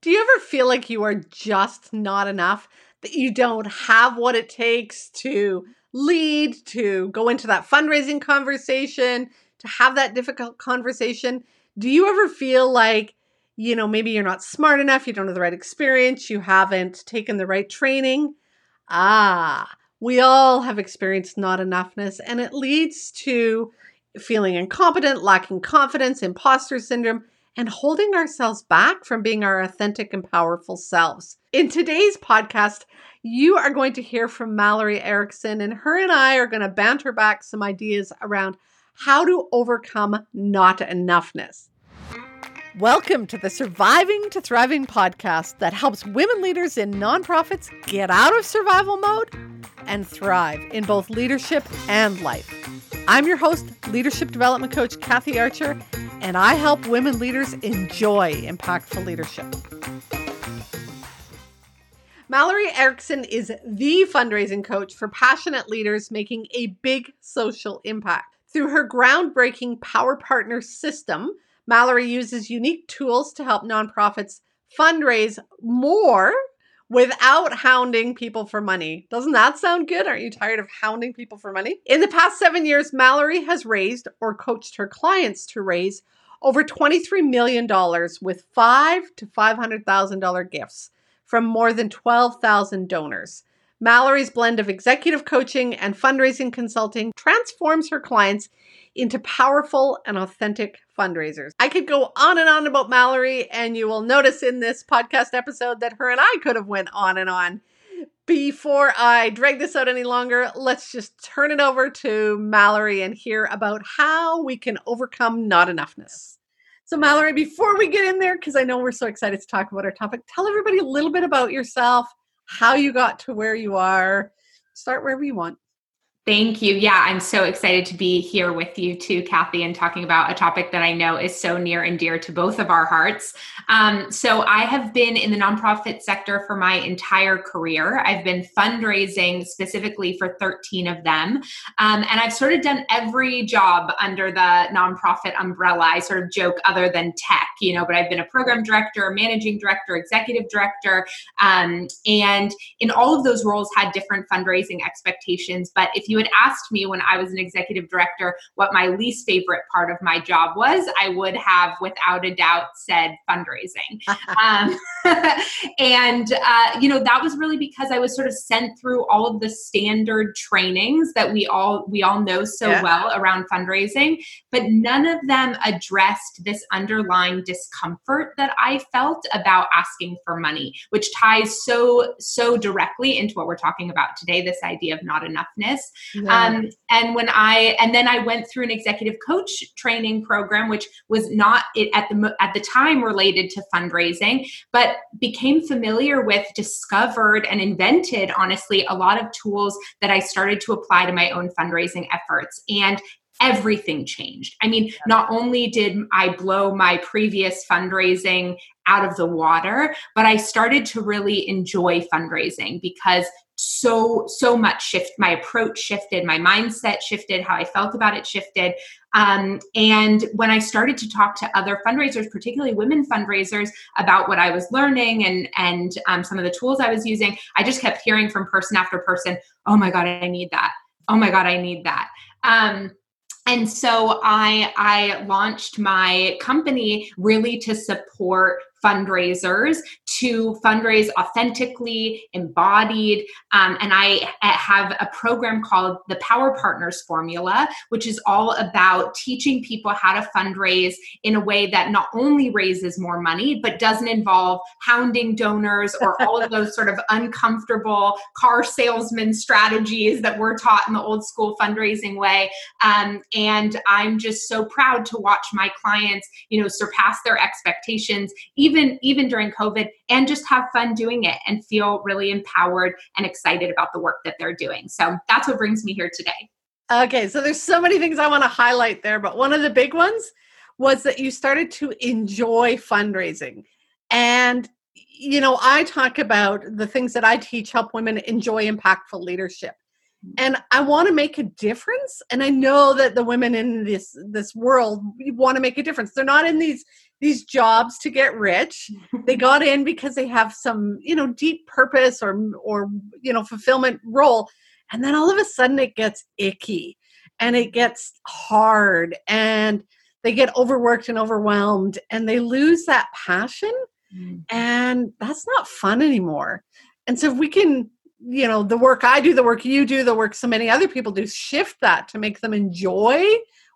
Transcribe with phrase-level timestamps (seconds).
[0.00, 2.68] Do you ever feel like you are just not enough?
[3.02, 9.30] That you don't have what it takes to lead, to go into that fundraising conversation,
[9.58, 11.42] to have that difficult conversation?
[11.76, 13.14] Do you ever feel like,
[13.56, 17.04] you know, maybe you're not smart enough, you don't have the right experience, you haven't
[17.06, 18.34] taken the right training?
[18.88, 19.68] Ah,
[20.00, 23.72] we all have experienced not enoughness, and it leads to
[24.18, 27.24] feeling incompetent, lacking confidence, imposter syndrome,
[27.56, 31.38] and holding ourselves back from being our authentic and powerful selves.
[31.52, 32.84] In today's podcast,
[33.22, 36.68] you are going to hear from Mallory Erickson, and her and I are going to
[36.68, 38.56] banter back some ideas around
[38.94, 41.68] how to overcome not enoughness.
[42.78, 48.36] Welcome to the Surviving to Thriving podcast that helps women leaders in nonprofits get out
[48.36, 49.34] of survival mode
[49.86, 52.48] and thrive in both leadership and life.
[53.08, 55.80] I'm your host, leadership development coach Kathy Archer,
[56.20, 59.46] and I help women leaders enjoy impactful leadership.
[62.28, 68.36] Mallory Erickson is the fundraising coach for passionate leaders making a big social impact.
[68.52, 71.30] Through her groundbreaking Power Partner system,
[71.66, 74.40] Mallory uses unique tools to help nonprofits
[74.78, 76.34] fundraise more
[76.88, 79.06] without hounding people for money.
[79.10, 80.06] Doesn't that sound good?
[80.06, 81.80] Aren't you tired of hounding people for money?
[81.86, 86.02] In the past seven years, Mallory has raised or coached her clients to raise
[86.40, 87.66] over $23 million
[88.22, 90.90] with five to $500,000 gifts
[91.24, 93.44] from more than 12,000 donors.
[93.80, 98.48] Mallory's blend of executive coaching and fundraising consulting transforms her clients
[98.94, 101.52] into powerful and authentic fundraisers.
[101.60, 105.28] I could go on and on about Mallory and you will notice in this podcast
[105.32, 107.60] episode that her and I could have went on and on.
[108.26, 113.14] Before I drag this out any longer, let's just turn it over to Mallory and
[113.14, 116.36] hear about how we can overcome not enoughness.
[116.84, 119.72] So, Mallory, before we get in there, because I know we're so excited to talk
[119.72, 122.06] about our topic, tell everybody a little bit about yourself,
[122.46, 124.32] how you got to where you are.
[124.74, 125.58] Start wherever you want.
[126.28, 126.74] Thank you.
[126.74, 130.34] Yeah, I'm so excited to be here with you too, Kathy, and talking about a
[130.34, 133.32] topic that I know is so near and dear to both of our hearts.
[133.70, 138.00] Um, so, I have been in the nonprofit sector for my entire career.
[138.00, 141.38] I've been fundraising specifically for 13 of them.
[141.78, 145.84] Um, and I've sort of done every job under the nonprofit umbrella.
[145.94, 149.10] I sort of joke other than tech, you know, but I've been a program director,
[149.12, 151.06] managing director, executive director.
[151.40, 155.72] Um, and in all of those roles, had different fundraising expectations.
[155.74, 159.26] But if you had asked me when I was an executive director what my least
[159.26, 164.00] favorite part of my job was, I would have without a doubt said fundraising.
[164.42, 164.78] um,
[165.78, 169.26] and, uh, you know, that was really because I was sort of sent through all
[169.26, 172.82] of the standard trainings that we all, we all know so yeah.
[172.82, 179.68] well around fundraising, but none of them addressed this underlying discomfort that I felt about
[179.74, 184.58] asking for money, which ties so, so directly into what we're talking about today, this
[184.62, 185.78] idea of not enoughness.
[186.14, 186.46] Yeah.
[186.46, 190.86] Um, and when I and then I went through an executive coach training program, which
[191.08, 196.46] was not it at the at the time related to fundraising, but became familiar with,
[196.54, 201.30] discovered, and invented honestly a lot of tools that I started to apply to my
[201.30, 202.62] own fundraising efforts.
[202.68, 203.00] And
[203.40, 204.56] everything changed.
[204.62, 210.26] I mean, not only did I blow my previous fundraising out of the water, but
[210.26, 213.26] I started to really enjoy fundraising because
[213.80, 218.26] so so much shift my approach shifted my mindset shifted how i felt about it
[218.26, 218.74] shifted.
[219.14, 224.38] Um, and when i started to talk to other fundraisers particularly women fundraisers about what
[224.38, 227.80] i was learning and and um, some of the tools i was using i just
[227.80, 230.72] kept hearing from person after person oh my god i need that.
[231.08, 232.08] Oh my god i need that.
[232.44, 232.92] Um,
[233.48, 239.78] and so I I launched my company really to support fundraisers
[240.18, 243.26] to fundraise authentically, embodied.
[243.52, 249.14] Um, and I have a program called the Power Partners Formula, which is all about
[249.14, 253.78] teaching people how to fundraise in a way that not only raises more money, but
[253.78, 260.38] doesn't involve hounding donors or all of those sort of uncomfortable car salesman strategies that
[260.38, 262.50] we're taught in the old school fundraising way.
[262.82, 268.32] Um, and I'm just so proud to watch my clients, you know, surpass their expectations,
[268.56, 272.94] even even even during COVID, and just have fun doing it and feel really empowered
[273.16, 274.88] and excited about the work that they're doing.
[274.88, 276.48] So that's what brings me here today.
[276.90, 279.70] Okay, so there's so many things I want to highlight there, but one of the
[279.70, 280.32] big ones
[280.78, 283.64] was that you started to enjoy fundraising.
[284.10, 289.20] And you know, I talk about the things that I teach help women enjoy impactful
[289.20, 289.74] leadership
[290.24, 290.32] mm-hmm.
[290.38, 294.16] and i want to make a difference and i know that the women in this
[294.30, 296.84] this world want to make a difference they're not in these
[297.20, 298.90] these jobs to get rich.
[299.26, 302.88] they got in because they have some, you know, deep purpose or or
[303.20, 304.48] you know, fulfillment role.
[304.92, 306.96] And then all of a sudden it gets icky
[307.38, 309.82] and it gets hard and
[310.22, 313.72] they get overworked and overwhelmed and they lose that passion
[314.16, 314.42] mm.
[314.50, 316.64] and that's not fun anymore.
[317.06, 317.90] And so if we can
[318.20, 320.88] you know the work i do the work you do the work so many other
[320.88, 323.24] people do shift that to make them enjoy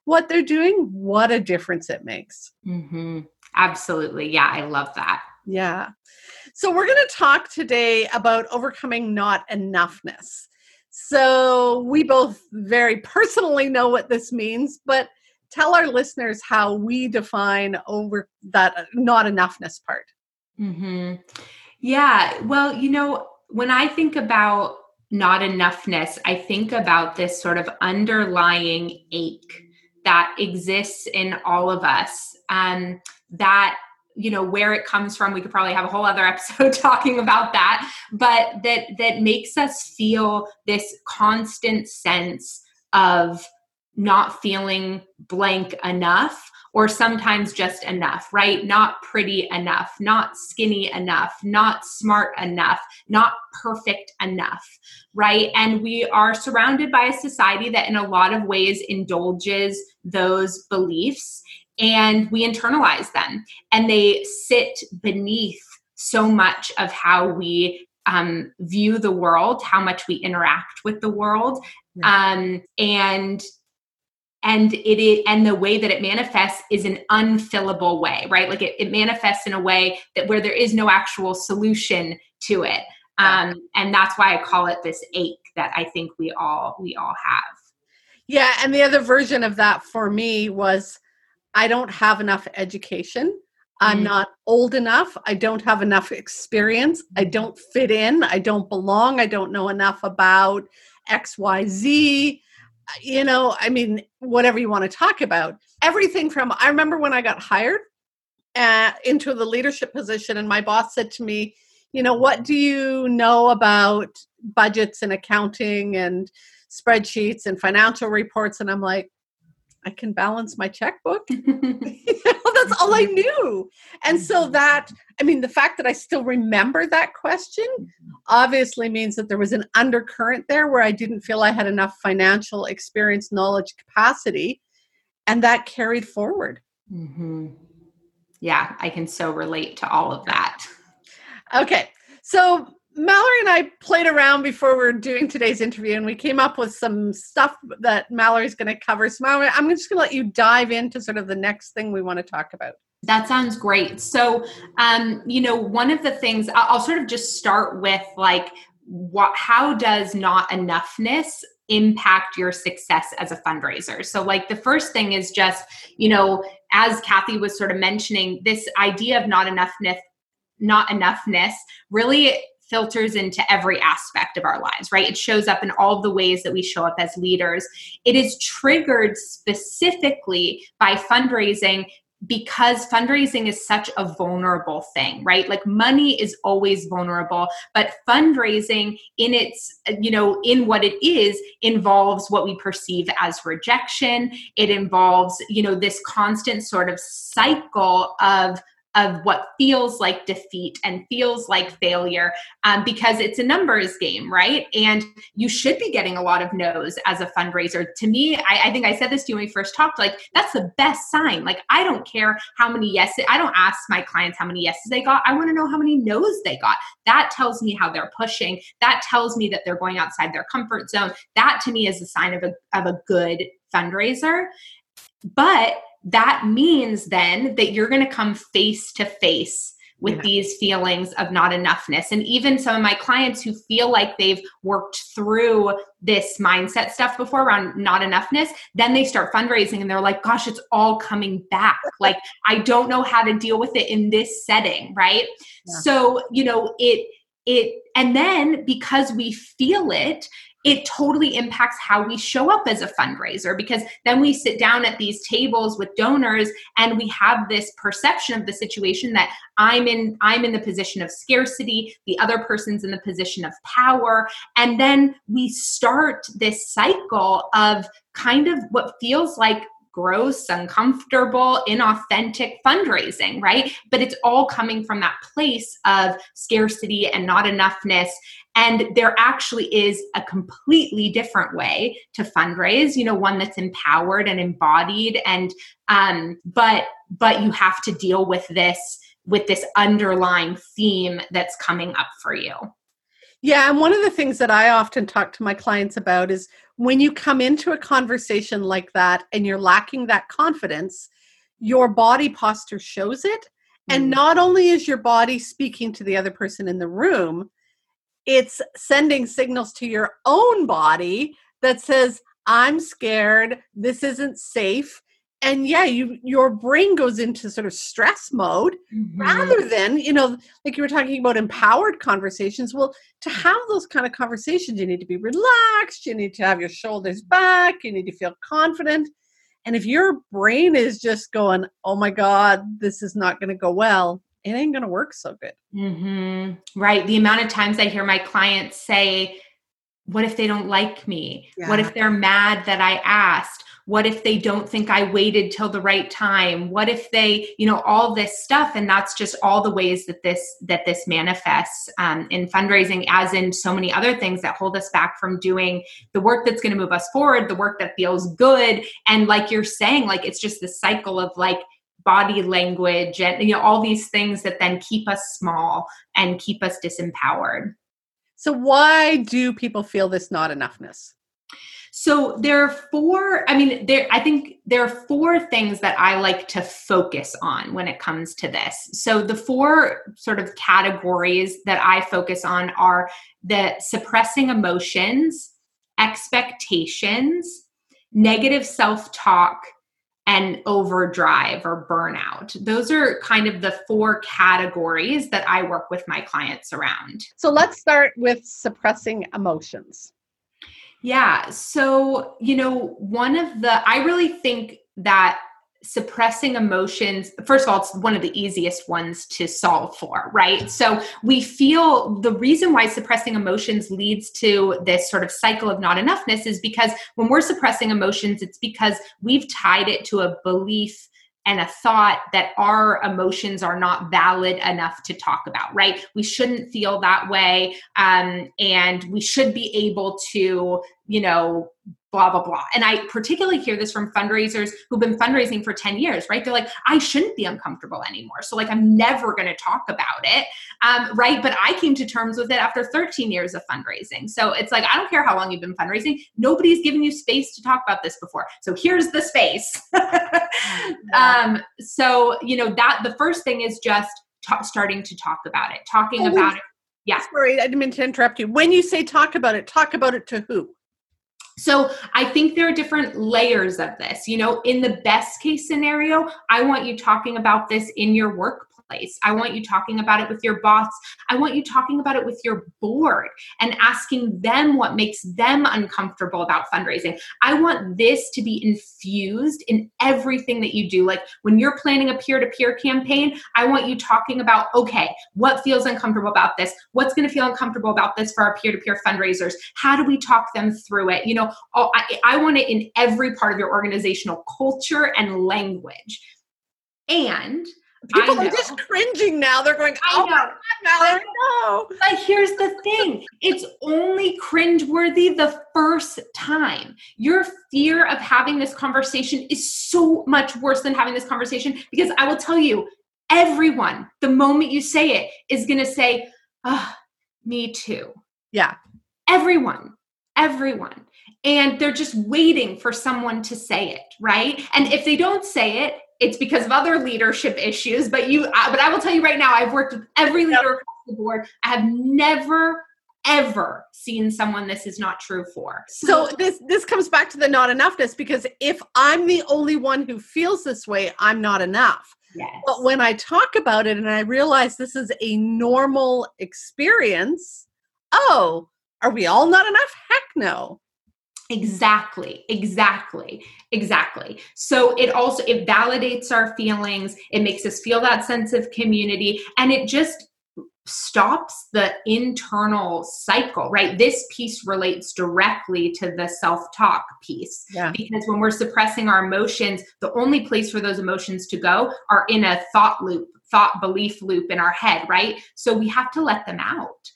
[0.04, 2.52] what they're doing what a difference it makes.
[2.66, 3.20] Mm-hmm.
[3.56, 4.30] absolutely.
[4.30, 5.22] Yeah i love that.
[5.46, 5.90] Yeah.
[6.54, 10.46] So we're going to talk today about overcoming not enoughness.
[10.90, 15.08] So we both very personally know what this means but
[15.50, 20.06] tell our listeners how we define over that not enoughness part.
[20.60, 21.14] Mm-hmm.
[21.80, 24.76] yeah well you know when I think about
[25.10, 29.62] not enoughness, I think about this sort of underlying ache
[30.04, 32.36] that exists in all of us.
[32.48, 33.00] Um,
[33.30, 33.76] that
[34.14, 37.18] you know where it comes from we could probably have a whole other episode talking
[37.18, 42.62] about that but that that makes us feel this constant sense
[42.92, 43.42] of
[43.96, 48.64] not feeling blank enough or sometimes just enough, right?
[48.64, 54.66] Not pretty enough, not skinny enough, not smart enough, not perfect enough,
[55.14, 55.50] right?
[55.54, 60.64] And we are surrounded by a society that, in a lot of ways, indulges those
[60.70, 61.42] beliefs
[61.78, 65.62] and we internalize them and they sit beneath
[65.94, 71.08] so much of how we um, view the world, how much we interact with the
[71.08, 71.64] world.
[72.02, 73.42] Um, and
[74.44, 78.48] and it is, and the way that it manifests is an unfillable way right?
[78.48, 82.18] Like it, it manifests in a way that where there is no actual solution
[82.48, 82.80] to it.
[83.18, 86.96] Um, and that's why i call it this ache that i think we all we
[86.96, 87.58] all have.
[88.26, 90.98] Yeah and the other version of that for me was
[91.54, 93.38] i don't have enough education.
[93.80, 94.04] I'm mm.
[94.04, 95.16] not old enough.
[95.26, 97.02] I don't have enough experience.
[97.16, 98.22] I don't fit in.
[98.22, 99.18] I don't belong.
[99.18, 100.68] I don't know enough about
[101.10, 102.40] xyz
[103.00, 105.56] you know, I mean, whatever you want to talk about.
[105.82, 107.80] Everything from, I remember when I got hired
[108.54, 111.54] uh, into the leadership position, and my boss said to me,
[111.92, 116.30] you know, what do you know about budgets and accounting and
[116.70, 118.60] spreadsheets and financial reports?
[118.60, 119.10] And I'm like,
[119.84, 121.22] I can balance my checkbook.
[121.28, 123.68] you know, that's all I knew.
[124.04, 124.90] And so that,
[125.20, 127.66] I mean, the fact that I still remember that question
[128.28, 131.96] obviously means that there was an undercurrent there where I didn't feel I had enough
[132.02, 134.60] financial experience, knowledge, capacity,
[135.26, 136.60] and that carried forward.
[136.92, 137.48] Mm-hmm.
[138.40, 140.66] Yeah, I can so relate to all of that.
[141.54, 141.90] Okay.
[142.22, 146.38] So Mallory and I played around before we are doing today's interview, and we came
[146.38, 149.08] up with some stuff that Mallory's going to cover.
[149.08, 151.92] So, Mallory, I'm just going to let you dive into sort of the next thing
[151.92, 152.74] we want to talk about.
[153.04, 154.00] That sounds great.
[154.00, 154.44] So,
[154.78, 158.52] um, you know, one of the things I'll, I'll sort of just start with like,
[158.86, 164.04] what, how does not enoughness impact your success as a fundraiser?
[164.04, 165.64] So, like, the first thing is just,
[165.96, 169.98] you know, as Kathy was sort of mentioning, this idea of not enoughness
[170.62, 171.52] not enoughness
[171.90, 172.38] really
[172.72, 175.06] filters into every aspect of our lives, right?
[175.06, 177.66] It shows up in all the ways that we show up as leaders.
[178.06, 181.84] It is triggered specifically by fundraising
[182.26, 185.48] because fundraising is such a vulnerable thing right?
[185.48, 191.40] Like money is always vulnerable but fundraising in its you know in what it is
[191.62, 194.32] involves what we perceive as rejection.
[194.56, 198.60] It involves you know this constant sort of cycle of
[198.94, 202.32] of what feels like defeat and feels like failure
[202.64, 204.66] um, because it's a numbers game, right?
[204.74, 205.02] And
[205.34, 207.86] you should be getting a lot of no's as a fundraiser.
[207.96, 210.18] To me, I, I, think I said this to you when we first talked, like
[210.34, 211.44] that's the best sign.
[211.44, 214.82] Like I don't care how many yeses, I don't ask my clients how many yeses
[214.90, 215.22] they got.
[215.24, 216.76] I want to know how many no's they got.
[217.06, 218.60] That tells me how they're pushing.
[218.80, 221.12] That tells me that they're going outside their comfort zone.
[221.34, 223.42] That to me is a sign of a, of a good
[223.74, 224.46] fundraiser.
[225.24, 225.74] But
[226.04, 230.22] that means then that you're going to come face to face with yeah.
[230.22, 232.10] these feelings of not enoughness.
[232.10, 237.16] And even some of my clients who feel like they've worked through this mindset stuff
[237.16, 241.44] before around not enoughness, then they start fundraising and they're like, gosh, it's all coming
[241.52, 241.78] back.
[242.00, 245.26] like, I don't know how to deal with it in this setting, right?
[245.66, 245.74] Yeah.
[245.82, 247.06] So, you know, it,
[247.46, 250.28] it, and then because we feel it,
[250.64, 254.84] it totally impacts how we show up as a fundraiser because then we sit down
[254.84, 259.86] at these tables with donors and we have this perception of the situation that I'm
[259.86, 264.28] in I'm in the position of scarcity the other person's in the position of power
[264.56, 272.56] and then we start this cycle of kind of what feels like gross, uncomfortable, inauthentic
[272.66, 273.72] fundraising, right?
[273.90, 278.08] But it's all coming from that place of scarcity and not enoughness.
[278.54, 284.28] And there actually is a completely different way to fundraise, you know, one that's empowered
[284.28, 285.20] and embodied.
[285.24, 285.52] And,
[285.88, 291.94] um, but, but you have to deal with this, with this underlying theme that's coming
[291.96, 292.54] up for you.
[293.40, 296.48] Yeah, and one of the things that I often talk to my clients about is
[296.76, 301.08] when you come into a conversation like that and you're lacking that confidence,
[301.58, 303.48] your body posture shows it.
[303.88, 304.14] And mm.
[304.14, 307.50] not only is your body speaking to the other person in the room,
[308.26, 315.00] it's sending signals to your own body that says, I'm scared, this isn't safe.
[315.44, 319.20] And yeah you your brain goes into sort of stress mode mm-hmm.
[319.20, 322.72] rather than you know like you were talking about empowered conversations.
[322.72, 326.44] Well to have those kind of conversations you need to be relaxed you need to
[326.44, 329.08] have your shoulders back you need to feel confident.
[329.64, 333.56] And if your brain is just going oh my god this is not going to
[333.56, 336.80] go well it ain't going to work so good mm-hmm.
[336.80, 339.40] right the amount of times i hear my clients say
[340.06, 341.68] what if they don't like me yeah.
[341.68, 345.68] what if they're mad that i asked what if they don't think i waited till
[345.68, 349.62] the right time what if they you know all this stuff and that's just all
[349.62, 354.16] the ways that this that this manifests um, in fundraising as in so many other
[354.16, 355.82] things that hold us back from doing
[356.12, 359.50] the work that's going to move us forward the work that feels good and like
[359.50, 361.60] you're saying like it's just the cycle of like
[362.04, 366.62] body language and you know all these things that then keep us small and keep
[366.62, 367.74] us disempowered
[368.36, 371.12] so why do people feel this not enoughness
[371.94, 376.18] so there are four, I mean, there I think there are four things that I
[376.18, 378.88] like to focus on when it comes to this.
[378.92, 383.10] So the four sort of categories that I focus on are
[383.44, 385.52] the suppressing emotions,
[386.00, 387.64] expectations,
[388.10, 389.62] negative self-talk,
[390.32, 392.56] and overdrive or burnout.
[392.64, 397.26] Those are kind of the four categories that I work with my clients around.
[397.36, 400.14] So let's start with suppressing emotions.
[401.02, 401.50] Yeah.
[401.50, 405.38] So, you know, one of the, I really think that
[405.82, 410.70] suppressing emotions first of all it's one of the easiest ones to solve for right
[410.70, 415.80] so we feel the reason why suppressing emotions leads to this sort of cycle of
[415.80, 420.36] not enoughness is because when we're suppressing emotions it's because we've tied it to a
[420.44, 421.08] belief
[421.44, 426.06] and a thought that our emotions are not valid enough to talk about, right?
[426.14, 427.76] We shouldn't feel that way.
[427.96, 431.70] Um, and we should be able to, you know,
[432.12, 432.62] blah blah blah.
[432.74, 436.44] And i particularly hear this from fundraisers who've been fundraising for 10 years right?
[436.44, 438.42] They're like i shouldn't be uncomfortable anymore.
[438.42, 440.46] So like i'm never going to talk about it.
[440.82, 441.42] Um, right?
[441.42, 444.28] But i came to terms with it after 13 years of fundraising.
[444.28, 446.20] So it's like i don't care how long you've been fundraising.
[446.36, 448.46] Nobody's given you space to talk about this before.
[448.60, 449.80] So here's the space.
[451.14, 454.10] Um, so you know that the first thing is just
[454.48, 455.80] t- starting to talk about it.
[455.90, 456.62] Talking oh, about it.
[457.04, 457.20] Yeah.
[457.32, 458.48] Sorry i didn't mean to interrupt you.
[458.48, 460.70] When you say talk about it talk about it to who
[461.56, 464.26] so I think there are different layers of this.
[464.26, 468.34] You know, in the best case scenario, I want you talking about this in your
[468.36, 469.18] work place.
[469.22, 470.88] I want you talking about it with your boss.
[471.30, 473.28] I want you talking about it with your board
[473.60, 477.18] and asking them what makes them uncomfortable about fundraising.
[477.42, 481.06] I want this to be infused in everything that you do.
[481.06, 485.10] Like when you're planning a peer to peer campaign, I want you talking about, okay,
[485.34, 486.74] what feels uncomfortable about this?
[486.92, 489.54] What's going to feel uncomfortable about this for our peer to peer fundraisers?
[489.74, 491.26] How do we talk them through it?
[491.26, 496.20] You know, I, I want it in every part of your organizational culture and language.
[497.08, 497.66] And
[498.12, 499.62] People are just cringing now.
[499.62, 500.52] They're going, oh I know.
[500.84, 501.20] God,
[501.62, 501.96] know.
[502.00, 506.96] But here's the thing it's only cringeworthy the first time.
[507.16, 512.10] Your fear of having this conversation is so much worse than having this conversation because
[512.18, 512.88] I will tell you,
[513.30, 516.28] everyone, the moment you say it, is going to say,
[516.64, 516.94] oh,
[517.44, 518.12] me too.
[518.50, 518.74] Yeah.
[519.28, 519.94] Everyone,
[520.36, 521.06] everyone.
[521.44, 524.62] And they're just waiting for someone to say it, right?
[524.74, 528.70] And if they don't say it, it's because of other leadership issues but you uh,
[528.70, 530.80] but i will tell you right now i've worked with every leader yep.
[530.80, 531.46] across the board.
[531.64, 532.84] I have never
[533.24, 535.84] ever seen someone this is not true for.
[535.88, 539.76] So, so this this comes back to the not enoughness because if i'm the only
[539.76, 542.14] one who feels this way i'm not enough.
[542.34, 542.50] Yes.
[542.66, 547.66] but when i talk about it and i realize this is a normal experience
[548.12, 548.70] oh
[549.02, 549.94] are we all not enough?
[550.08, 550.80] Heck no
[551.52, 554.40] Exactly, exactly, exactly.
[554.54, 559.40] So it also it validates our feelings, it makes us feel that sense of community
[559.58, 560.28] and it just
[560.86, 563.96] stops the internal cycle, right?
[563.98, 567.64] This piece relates directly to the self talk piece.
[567.72, 567.92] Yeah.
[567.92, 572.24] Because when we're suppressing our emotions, the only place for those emotions to go are
[572.28, 575.40] in a thought loop, thought belief loop in our head, right?
[575.54, 577.10] So we have to let them out.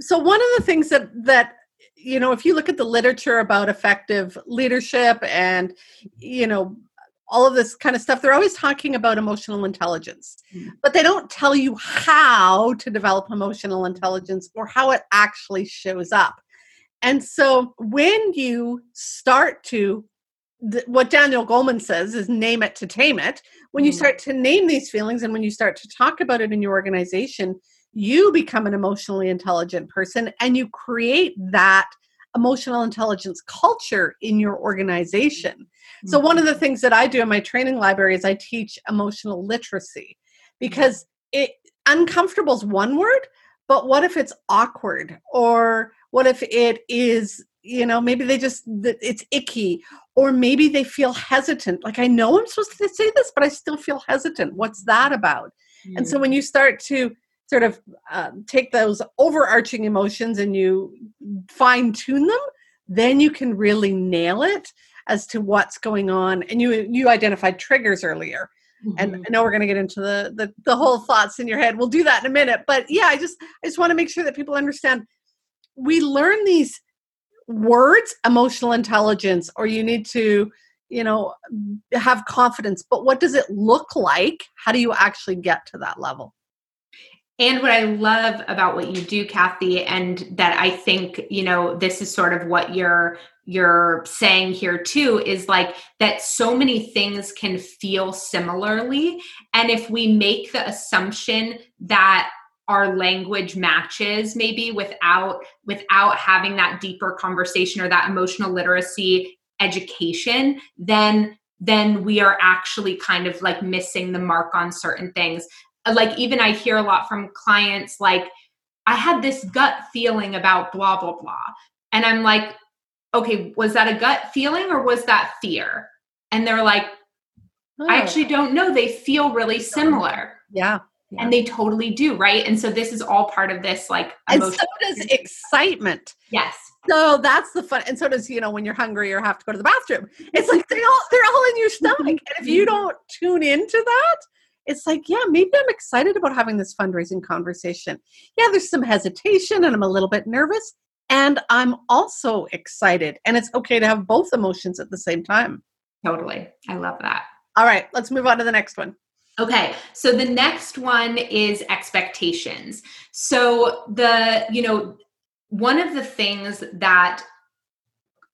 [0.00, 1.54] So one of the things that that
[2.02, 5.74] you know, if you look at the literature about effective leadership and
[6.18, 6.76] you know
[7.28, 10.68] all of this kind of stuff they're always talking about emotional intelligence mm.
[10.82, 16.12] but they don't tell you how to develop emotional intelligence or how it actually shows
[16.12, 16.42] up
[17.00, 20.04] and so when you start to
[20.86, 23.42] what Daniel Goleman says is name it to tame it.
[23.72, 23.96] When you mm.
[23.96, 26.70] start to name these feelings and when you start to talk about it in your
[26.70, 27.60] organization,
[27.92, 31.90] you become an emotionally intelligent person and you create that
[32.34, 35.52] emotional intelligence culture in your organization.
[35.52, 36.08] Mm-hmm.
[36.08, 38.78] So, one of the things that I do in my training library is I teach
[38.88, 40.18] emotional literacy
[40.58, 41.52] because it
[41.86, 43.26] uncomfortable is one word,
[43.68, 48.64] but what if it's awkward or what if it is you know maybe they just
[48.66, 49.82] it's icky
[50.16, 53.48] or maybe they feel hesitant like i know i'm supposed to say this but i
[53.48, 55.52] still feel hesitant what's that about
[55.86, 55.96] mm-hmm.
[55.96, 57.14] and so when you start to
[57.48, 57.80] sort of
[58.10, 60.94] um, take those overarching emotions and you
[61.50, 62.40] fine tune them,
[62.88, 64.68] then you can really nail it
[65.08, 66.42] as to what's going on.
[66.44, 68.48] And you you identified triggers earlier.
[68.84, 68.98] Mm-hmm.
[68.98, 71.58] And I know we're going to get into the, the the whole thoughts in your
[71.58, 71.78] head.
[71.78, 72.62] We'll do that in a minute.
[72.66, 75.04] But yeah, I just I just want to make sure that people understand
[75.76, 76.80] we learn these
[77.46, 80.50] words, emotional intelligence, or you need to
[80.92, 81.34] you know
[81.92, 85.98] have confidence but what does it look like how do you actually get to that
[85.98, 86.34] level
[87.42, 91.74] and what I love about what you do, Kathy, and that I think, you know,
[91.76, 96.92] this is sort of what you're you're saying here too is like that so many
[96.92, 99.20] things can feel similarly.
[99.52, 102.30] And if we make the assumption that
[102.68, 110.60] our language matches maybe without without having that deeper conversation or that emotional literacy education
[110.78, 115.44] then then we are actually kind of like missing the mark on certain things
[115.90, 118.28] like even I hear a lot from clients like
[118.86, 121.44] I had this gut feeling about blah blah blah.
[121.92, 122.54] And I'm like,
[123.14, 125.88] okay, was that a gut feeling or was that fear?
[126.30, 126.86] And they're like,
[127.80, 127.86] oh.
[127.88, 128.72] I actually don't know.
[128.72, 130.34] They feel really similar.
[130.50, 130.80] Yeah.
[131.10, 131.22] yeah.
[131.22, 132.46] And they totally do, right?
[132.46, 136.14] And so this is all part of this like And so does excitement.
[136.30, 136.56] Yes.
[136.88, 137.82] So that's the fun.
[137.86, 140.08] And so does, you know, when you're hungry or have to go to the bathroom.
[140.18, 142.00] It's like they all they're all in your stomach.
[142.00, 142.74] And if you mm-hmm.
[142.74, 144.16] don't tune into that,
[144.66, 147.98] it's like, yeah, maybe I'm excited about having this fundraising conversation.
[148.36, 150.74] Yeah, there's some hesitation and I'm a little bit nervous.
[151.10, 153.18] And I'm also excited.
[153.24, 155.62] And it's okay to have both emotions at the same time.
[156.04, 156.48] Totally.
[156.68, 157.24] I love that.
[157.56, 158.96] All right, let's move on to the next one.
[159.38, 162.82] Okay, so the next one is expectations.
[163.12, 164.96] So the, you know,
[165.48, 167.24] one of the things that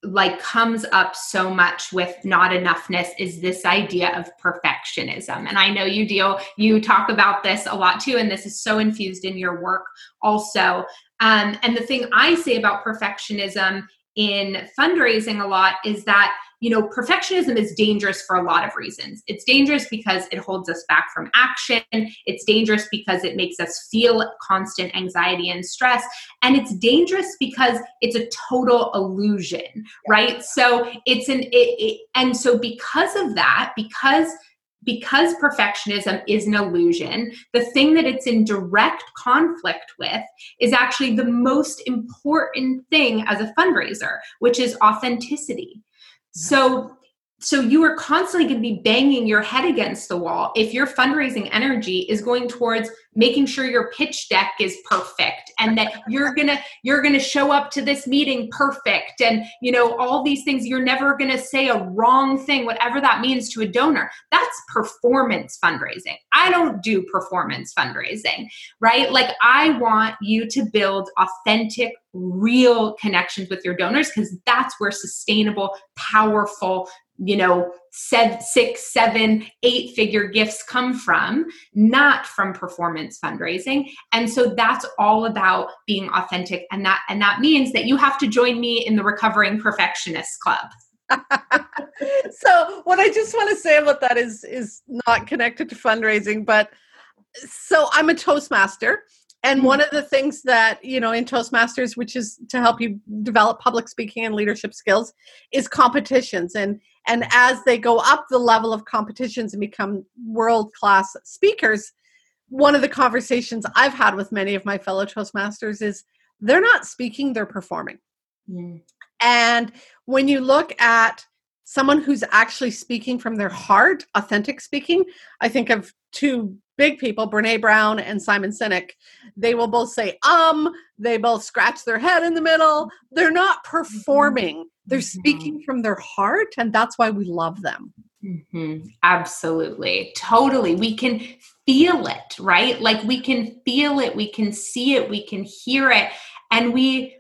[0.05, 5.49] like comes up so much with not enoughness is this idea of perfectionism.
[5.49, 8.61] And i know you deal you talk about this a lot too and this is
[8.61, 9.85] so infused in your work
[10.23, 10.85] also.
[11.21, 13.83] Um, and the thing i say about perfectionism
[14.19, 18.75] in fundraising a lot is that you know, perfectionism is dangerous for a lot of
[18.75, 19.23] reasons.
[19.29, 21.83] It's dangerous because it holds us back from action.
[21.93, 26.05] It's dangerous because it makes us feel constant anxiety and stress.
[26.43, 30.43] And it's dangerous because it's a total illusion, right?
[30.43, 34.29] So it's an, it, it, and so because of that, because
[34.85, 40.23] because perfectionism is an illusion, the thing that it's in direct conflict with
[40.61, 45.83] is actually the most important thing as a fundraiser, which is authenticity.
[46.33, 46.98] So
[47.41, 50.87] so you are constantly going to be banging your head against the wall if your
[50.87, 56.35] fundraising energy is going towards making sure your pitch deck is perfect and that you're
[56.35, 60.23] going to you're going to show up to this meeting perfect and you know all
[60.23, 60.67] these things.
[60.67, 64.11] You're never going to say a wrong thing whatever that means to a donor.
[64.31, 66.17] That's performance fundraising.
[66.33, 68.49] I don't do performance fundraising
[68.81, 69.11] right?
[69.11, 74.91] Like i want you to build authentic real connections with your donors because that's where
[74.91, 83.91] sustainable powerful you know six seven eight figure gifts come from not from performance fundraising.
[84.13, 86.67] And so that's all about being authentic.
[86.71, 90.41] And that and that means that you have to join me in the recovering perfectionist
[90.41, 90.69] club.
[92.31, 96.47] So what i just want to say about that is is not connected to fundraising
[96.47, 96.71] but
[97.35, 99.03] so i'm a toastmaster.
[99.45, 99.85] And one mm.
[99.85, 103.89] of the things that, you know, in Toastmasters, which is to help you develop public
[103.89, 105.13] speaking and leadership skills,
[105.53, 106.57] is competitions.
[106.57, 111.93] And and as they go up the level of competitions and become world class speakers,
[112.51, 116.05] one of the conversations I've had with many of my fellow Toastmasters is
[116.41, 117.99] they're not speaking, they're performing.
[118.49, 118.83] Mm.
[119.21, 119.73] And
[120.05, 121.27] when you look at
[121.65, 125.05] someone who's actually speaking from their heart, authentic speaking,
[125.41, 128.91] I think of two big people, Brene Brown and Simon Sinek.
[129.37, 132.91] They will both say, um, they both scratch their head in the middle.
[133.11, 133.77] They're not mm-hmm.
[133.77, 135.19] performing, they're mm-hmm.
[135.19, 137.93] speaking from their heart, and that's why we love them.
[138.25, 138.89] Mm-hmm.
[139.03, 140.13] Absolutely.
[140.17, 140.75] Totally.
[140.75, 141.21] We can
[141.67, 142.81] feel it, right?
[142.81, 146.11] Like we can feel it, we can see it, we can hear it.
[146.51, 147.17] And we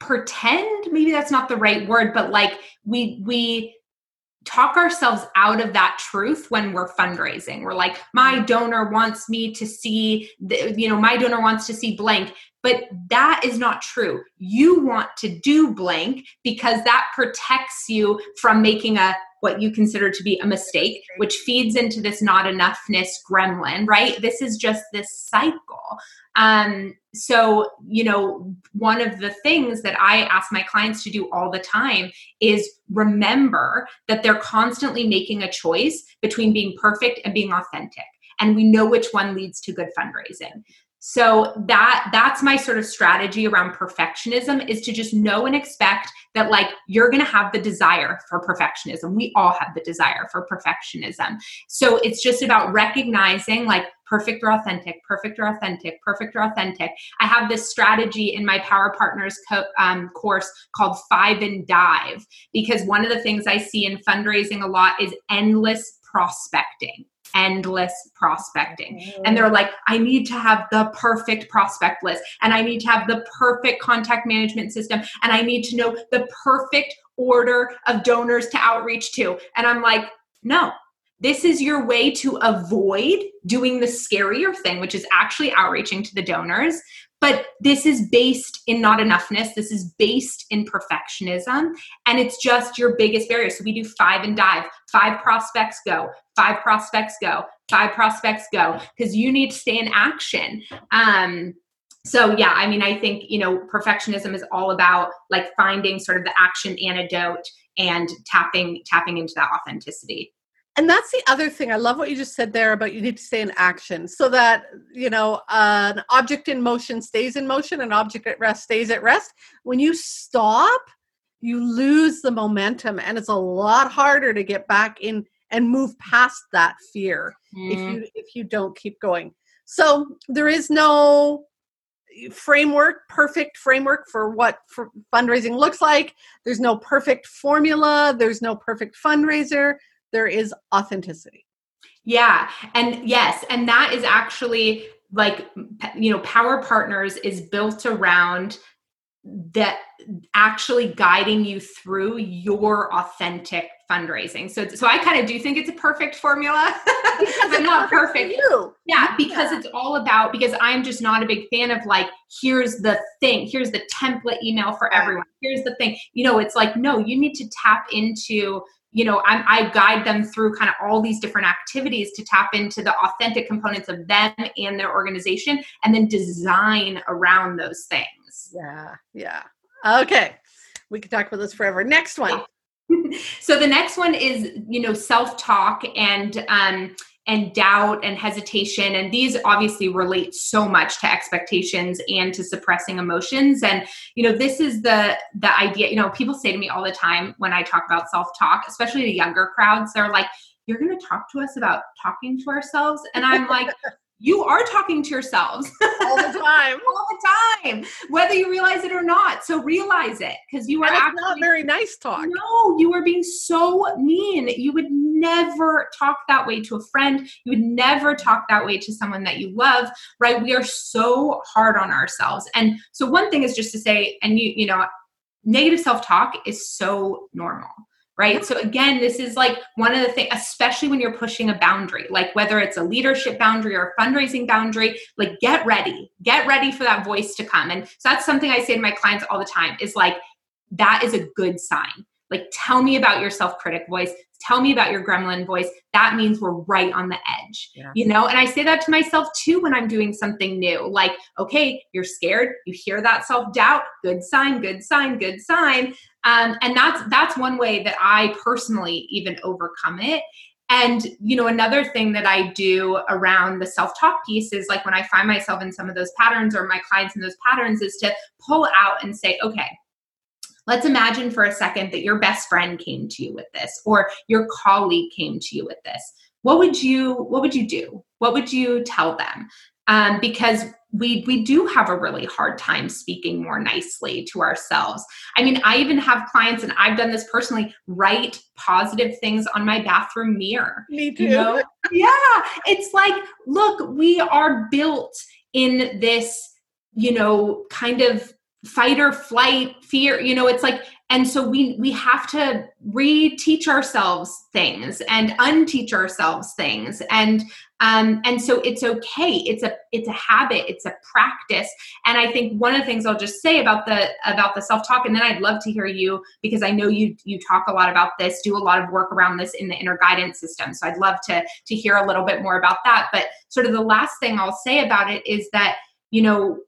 [0.00, 3.76] pretend, maybe that's not the right word, but like we, we,
[4.44, 7.62] talk ourselves out of that truth when we're fundraising.
[7.62, 8.44] We're like, my mm-hmm.
[8.44, 12.32] donor wants me to see, the, you know, my donor wants to see blank.
[12.62, 14.22] But that is not true.
[14.38, 20.10] You want to do blank because that protects you from making a what you consider
[20.10, 24.18] to be a mistake, which feeds into this not enoughness gremlin, right?
[24.22, 25.98] This is just this cycle.
[26.34, 31.30] Um, so, you know, one of the things that I ask my clients to do
[31.30, 37.34] all the time is remember that they're constantly making a choice between being perfect and
[37.34, 38.06] being authentic.
[38.40, 40.62] And we know which one leads to good fundraising
[41.06, 46.08] so that that's my sort of strategy around perfectionism is to just know and expect
[46.32, 49.12] that like you're going to have the desire for perfectionism.
[49.12, 51.36] We all have the desire for perfectionism.
[51.68, 56.90] So it's just about recognizing like perfect or authentic perfect or authentic perfect or authentic.
[57.20, 62.26] I have this strategy in my power partners co- um, course called five and dive
[62.54, 67.92] because one of the things i see in fundraising a lot is endless prospecting endless
[68.14, 68.98] prospecting.
[68.98, 69.22] Mm-hmm.
[69.24, 72.88] And they're like, I need to have the perfect prospect list, and I need to
[72.88, 78.02] have the perfect contact management system, and I need to know the perfect order of
[78.02, 79.38] donors to outreach to.
[79.56, 80.10] And I'm like,
[80.42, 80.72] no,
[81.20, 86.14] this is your way to avoid doing the scarier thing, which is actually outreaching to
[86.14, 86.80] the donors.
[87.24, 89.54] But this is based in not enoughness.
[89.54, 91.72] This is based in perfectionism.
[92.04, 93.48] And it's just your biggest barrier.
[93.48, 94.64] So we do five and dive.
[94.92, 99.88] Five prospects go, five prospects go, five prospects go, because you need to stay in
[99.94, 100.62] action.
[100.92, 101.54] Um,
[102.04, 106.18] so yeah, I mean, I think, you know, perfectionism is all about like finding sort
[106.18, 110.34] of the action antidote and tapping tapping into that authenticity
[110.76, 113.16] and that's the other thing i love what you just said there about you need
[113.16, 117.46] to stay in action so that you know uh, an object in motion stays in
[117.46, 119.32] motion an object at rest stays at rest.
[119.62, 120.80] When you stop
[121.40, 125.96] you lose the momentum and it's a lot harder to get back in and move
[125.98, 127.72] past that fear mm.
[127.72, 129.32] if you if you don't keep going.
[129.66, 131.44] So there is no
[132.30, 136.14] framework perfect framework for what for fundraising looks like.
[136.44, 139.74] There's no perfect formula there's no perfect fundraiser
[140.14, 141.44] there is authenticity.
[142.04, 142.48] Yeah.
[142.74, 145.50] And yes, and that is actually like
[145.96, 148.58] you know power partners is built around
[149.52, 149.78] that
[150.34, 154.50] actually guiding you through your authentic fundraising.
[154.50, 156.74] So, so I kind of do think it's a perfect formula,
[157.50, 158.34] but not perfect.
[158.36, 158.74] You.
[158.84, 159.58] Yeah, because yeah.
[159.58, 162.08] it's all about because I'm just not a big fan of like
[162.40, 165.24] here's the thing, here's the template email for everyone.
[165.40, 165.96] Here's the thing.
[166.12, 168.62] You know, it's like no, you need to tap into
[168.94, 172.50] you know I'm, i guide them through kind of all these different activities to tap
[172.54, 178.54] into the authentic components of them and their organization and then design around those things.
[178.54, 179.42] Yeah yeah.
[179.84, 180.36] Okay
[180.90, 181.84] we can talk about this forever.
[181.84, 182.42] Next one.
[183.40, 186.94] So the next one is you know self-talk and um
[187.26, 188.94] and doubt and hesitation.
[188.94, 193.62] And these obviously relate so much to expectations and to suppressing emotions.
[193.62, 196.84] And you know this is the the idea you know people say to me all
[196.84, 200.26] the time when i talk about self talk especially the younger crowds they're like
[200.66, 203.02] you're going to talk to us about talking to ourselves?
[203.14, 203.68] And i'm like
[204.20, 205.70] you are talking to yourselves.
[206.02, 206.78] All the time.
[206.86, 207.28] All the
[207.62, 209.44] time whether you realize it or not.
[209.44, 212.26] So realize it because you are actually, not very nice talk.
[212.26, 214.48] No you are being so mean.
[214.48, 214.90] You would
[215.24, 219.24] never talk that way to a friend you would never talk that way to someone
[219.24, 219.88] that you love
[220.20, 224.18] right we are so hard on ourselves and so one thing is just to say
[224.22, 224.84] and you you know
[225.44, 227.68] negative self-talk is so normal
[228.16, 228.44] right?
[228.44, 232.06] So again, this is like one of the things, especially when you're pushing a boundary,
[232.10, 236.70] like whether it's a leadership boundary or a fundraising boundary, like get ready, get ready
[236.70, 237.70] for that voice to come.
[237.70, 240.16] And so that's something I say to my clients all the time is like,
[240.72, 242.06] that is a good sign.
[242.30, 244.10] Like, tell me about your self critic voice.
[244.40, 245.68] Tell me about your gremlin voice.
[245.92, 247.92] That means we're right on the edge, yeah.
[247.94, 248.26] you know?
[248.26, 250.86] And I say that to myself too when I'm doing something new.
[250.86, 252.54] Like, okay, you're scared.
[252.66, 253.82] You hear that self doubt.
[254.02, 255.94] Good sign, good sign, good sign.
[256.24, 260.22] Um, and that's that's one way that I personally even overcome it.
[260.70, 264.94] and you know another thing that i do around the self-talk piece is like when
[264.94, 267.96] i find myself in some of those patterns or my clients in those patterns is
[267.96, 268.12] to
[268.46, 269.68] pull out and say okay
[270.66, 274.10] let's imagine for a second that your best friend came to you with this or
[274.28, 278.32] your colleague came to you with this what would you what would you do what
[278.32, 279.48] would you tell them
[279.86, 285.04] um, because we we do have a really hard time speaking more nicely to ourselves.
[285.36, 287.74] I mean, I even have clients, and I've done this personally.
[287.86, 290.86] Write positive things on my bathroom mirror.
[290.88, 291.24] Me too.
[291.24, 291.62] You know?
[291.90, 293.14] yeah, it's like,
[293.46, 295.14] look, we are built
[295.52, 296.54] in this,
[296.94, 298.32] you know, kind of
[298.64, 300.20] fight or flight fear.
[300.20, 305.92] You know, it's like and so we we have to reteach ourselves things and unteach
[305.92, 307.02] ourselves things.
[307.10, 307.44] And
[307.80, 309.36] um, and so it's okay.
[309.46, 310.64] It's a it's a habit.
[310.68, 311.70] It's a practice.
[312.06, 315.06] And i think one of the things i'll just say about the about the self-talk
[315.06, 317.90] and then i'd love to hear you because i know you you talk a lot
[317.90, 320.72] about this do a lot of work around this in the inner guidance system.
[320.72, 323.08] So i'd love to to hear a little bit more about that.
[323.12, 325.76] But sort of the last thing i'll say about it is that
[326.10, 326.58] you know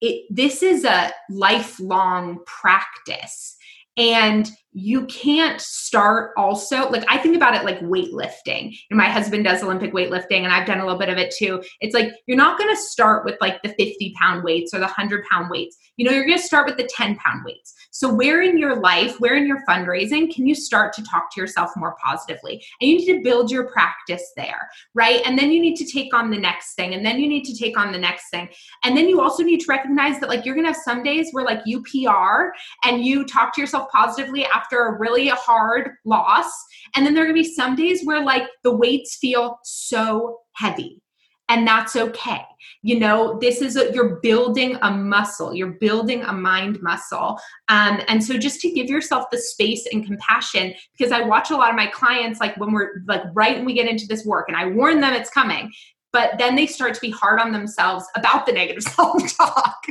[0.00, 3.56] it this is a lifelong practice.
[3.96, 8.76] And you can't start also like i think about it like weightlifting.
[8.90, 11.62] And my husband does olympic weightlifting and i've done a little bit of it too.
[11.80, 14.84] It's like you're not going to start with like the 50 pound weights or the
[14.84, 15.78] 100 pound weights.
[15.96, 17.72] You know you're going to start with the 10 pound weights.
[17.90, 21.40] So where in your life where in your fundraising can you start to talk to
[21.40, 22.62] yourself more positively?
[22.82, 25.22] And you need to build your practice there right?
[25.24, 27.56] And then you need to take on the next thing and then you need to
[27.56, 28.48] take on the next thing.
[28.84, 31.28] And then you also need to recognize that like you're going to have some days
[31.32, 32.52] where like you pr
[32.84, 36.50] and you talk to yourself positively after after a really hard loss.
[36.94, 41.00] And then there are gonna be some days where like the weights feel so heavy.
[41.48, 42.42] And that's okay.
[42.82, 47.38] You know, this is a, you're building a muscle, you're building a mind muscle.
[47.68, 51.56] Um, and so just to give yourself the space and compassion, because I watch a
[51.56, 54.48] lot of my clients, like when we're like right when we get into this work,
[54.48, 55.70] and I warn them it's coming,
[56.12, 59.86] but then they start to be hard on themselves about the negative self talk.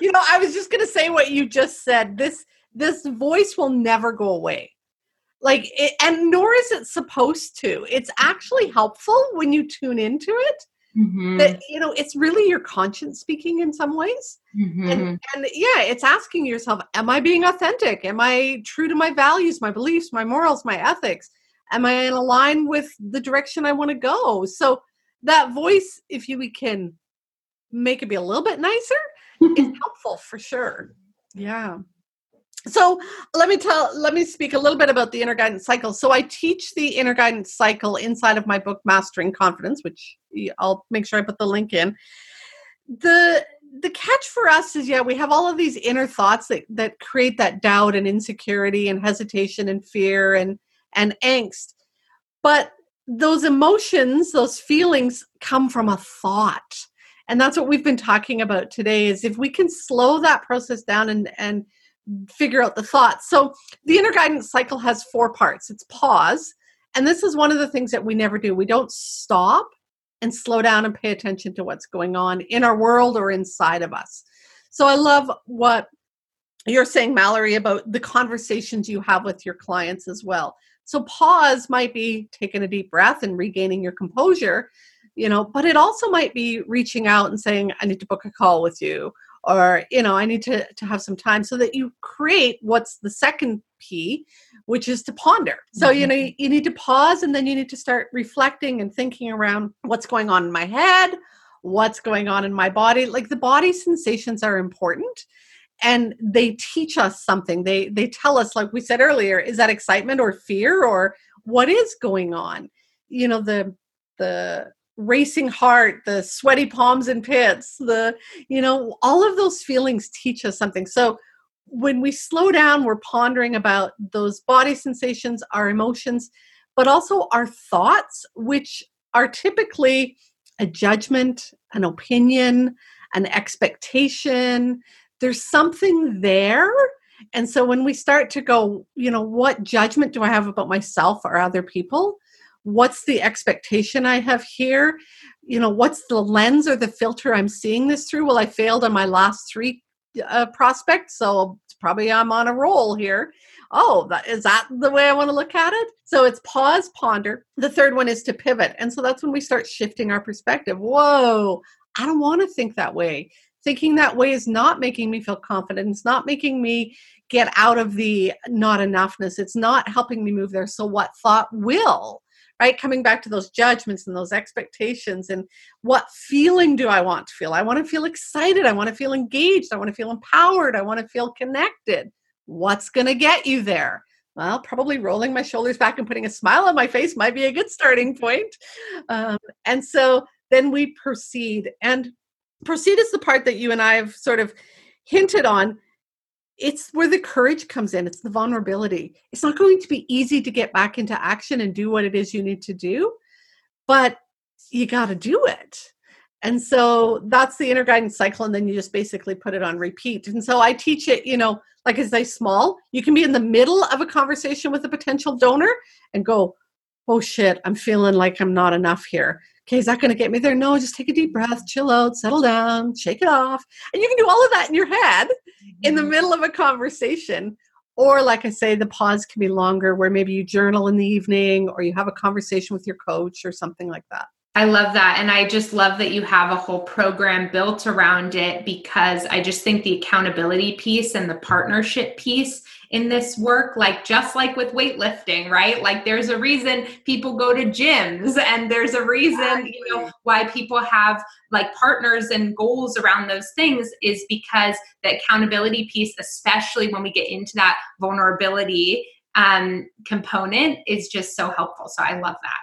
[0.00, 2.16] You know, I was just going to say what you just said.
[2.16, 4.72] This this voice will never go away.
[5.42, 7.86] Like it, and nor is it supposed to.
[7.90, 10.64] It's actually helpful when you tune into it.
[10.96, 11.36] Mm-hmm.
[11.38, 14.38] That you know, it's really your conscience speaking in some ways.
[14.58, 14.90] Mm-hmm.
[14.90, 15.00] And,
[15.34, 18.04] and yeah, it's asking yourself, am I being authentic?
[18.04, 21.30] Am I true to my values, my beliefs, my morals, my ethics?
[21.72, 24.44] Am I in line with the direction I want to go?
[24.44, 24.82] So
[25.22, 26.94] that voice, if you can
[27.70, 28.96] make it be a little bit nicer,
[29.40, 30.94] is helpful for sure.
[31.34, 31.78] Yeah.
[32.66, 33.00] So
[33.34, 35.94] let me tell, let me speak a little bit about the inner guidance cycle.
[35.94, 40.18] So I teach the inner guidance cycle inside of my book, Mastering Confidence, which
[40.58, 41.96] I'll make sure I put the link in.
[42.86, 46.64] The the catch for us is yeah we have all of these inner thoughts that
[46.68, 50.58] that create that doubt and insecurity and hesitation and fear and
[50.94, 51.74] and angst
[52.42, 52.72] but
[53.06, 56.86] those emotions those feelings come from a thought
[57.28, 60.82] and that's what we've been talking about today is if we can slow that process
[60.82, 61.64] down and and
[62.28, 63.28] figure out the thoughts.
[63.28, 63.54] So
[63.84, 65.70] the inner guidance cycle has four parts.
[65.70, 66.54] It's pause
[66.94, 68.54] and this is one of the things that we never do.
[68.54, 69.68] We don't stop
[70.22, 73.82] and slow down and pay attention to what's going on in our world or inside
[73.82, 74.24] of us.
[74.70, 75.88] So i love what
[76.66, 80.56] you're saying mallory about the conversations you have with your clients as well.
[80.84, 84.70] So pause might be taking a deep breath and regaining your composure
[85.20, 88.24] you know but it also might be reaching out and saying i need to book
[88.24, 89.12] a call with you
[89.44, 92.98] or you know i need to to have some time so that you create what's
[92.98, 94.26] the second p
[94.66, 95.56] which is to ponder.
[95.72, 95.98] So mm-hmm.
[95.98, 98.94] you know you, you need to pause and then you need to start reflecting and
[98.94, 101.18] thinking around what's going on in my head
[101.62, 103.06] what's going on in my body.
[103.06, 105.26] Like the body sensations are important
[105.82, 107.64] and they teach us something.
[107.64, 111.68] They they tell us like we said earlier is that excitement or fear or what
[111.68, 112.70] is going on?
[113.08, 113.74] You know the
[114.18, 118.14] the racing heart the sweaty palms and pits the
[118.48, 120.86] you know all of those feelings teach us something.
[120.86, 121.18] So
[121.66, 126.30] when we slow down we're pondering about those body sensations our emotions
[126.76, 130.16] but also our thoughts which are typically
[130.58, 132.74] a judgment an opinion
[133.14, 134.80] an expectation.
[135.20, 136.72] There's something there.
[137.32, 140.68] And so when we start to go you know what judgment do i have about
[140.68, 142.16] myself or other people
[142.62, 144.98] what's the expectation I have here?
[145.42, 148.26] You know, what's the lens or the filter I'm seeing this through?
[148.26, 149.82] Well, I failed on my last three
[150.28, 153.32] uh, prospects, so probably I'm on a roll here.
[153.70, 155.88] Oh, that, is that the way I want to look at it?
[156.04, 157.46] So it's pause, ponder.
[157.56, 158.74] The third one is to pivot.
[158.78, 160.78] And so that's when we start shifting our perspective.
[160.78, 161.62] Whoa,
[161.98, 163.30] I don't want to think that way.
[163.62, 165.88] thinking that way is not making me feel confident.
[165.88, 166.96] It's not making me
[167.28, 169.38] get out of the not enoughness.
[169.38, 170.66] It's not helping me move there.
[170.66, 172.22] So, what thought will?
[172.60, 172.78] Right?
[172.78, 175.46] Coming back to those judgments and those expectations, and
[175.80, 177.54] what feeling do I want to feel?
[177.54, 178.66] I want to feel excited.
[178.66, 179.72] I want to feel engaged.
[179.72, 180.76] I want to feel empowered.
[180.76, 182.12] I want to feel connected.
[182.44, 184.04] What's going to get you there?
[184.36, 187.46] Well, probably rolling my shoulders back and putting a smile on my face might be
[187.46, 188.54] a good starting point.
[189.08, 191.70] Um, and so then we proceed.
[191.82, 192.12] And
[192.64, 194.54] proceed is the part that you and I have sort of
[195.04, 195.78] hinted on.
[196.60, 199.14] It's where the courage comes in, it's the vulnerability.
[199.32, 202.14] It's not going to be easy to get back into action and do what it
[202.14, 203.12] is you need to do,
[203.86, 204.18] but
[204.70, 205.92] you got to do it.
[206.42, 208.44] And so that's the inner guidance cycle.
[208.44, 210.28] And then you just basically put it on repeat.
[210.28, 212.78] And so I teach it, you know, like I say, small.
[212.92, 215.72] You can be in the middle of a conversation with a potential donor
[216.14, 216.54] and go,
[217.08, 219.40] oh shit, I'm feeling like I'm not enough here
[219.70, 220.54] okay, is that going to get me there?
[220.54, 223.64] No, just take a deep breath, chill out, settle down, shake it off.
[223.94, 225.28] And you can do all of that in your head
[225.82, 226.10] in the mm-hmm.
[226.10, 227.56] middle of a conversation.
[227.96, 231.06] Or, like I say, the pause can be longer where maybe you journal in the
[231.06, 234.26] evening or you have a conversation with your coach or something like that.
[234.56, 235.18] I love that.
[235.20, 239.40] And I just love that you have a whole program built around it because I
[239.40, 244.56] just think the accountability piece and the partnership piece in this work, like just like
[244.56, 245.80] with weightlifting, right?
[245.80, 250.44] Like there's a reason people go to gyms and there's a reason, you know, why
[250.48, 251.22] people have
[251.52, 257.12] like partners and goals around those things is because the accountability piece, especially when we
[257.12, 261.86] get into that vulnerability um, component, is just so helpful.
[261.88, 262.58] So I love that.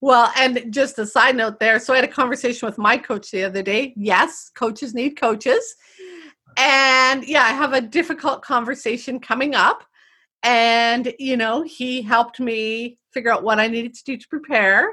[0.00, 1.78] Well, and just a side note there.
[1.78, 3.94] So I had a conversation with my coach the other day.
[3.96, 5.76] Yes, coaches need coaches.
[6.58, 9.84] And yeah, I have a difficult conversation coming up.
[10.42, 14.92] And, you know, he helped me figure out what I needed to do to prepare.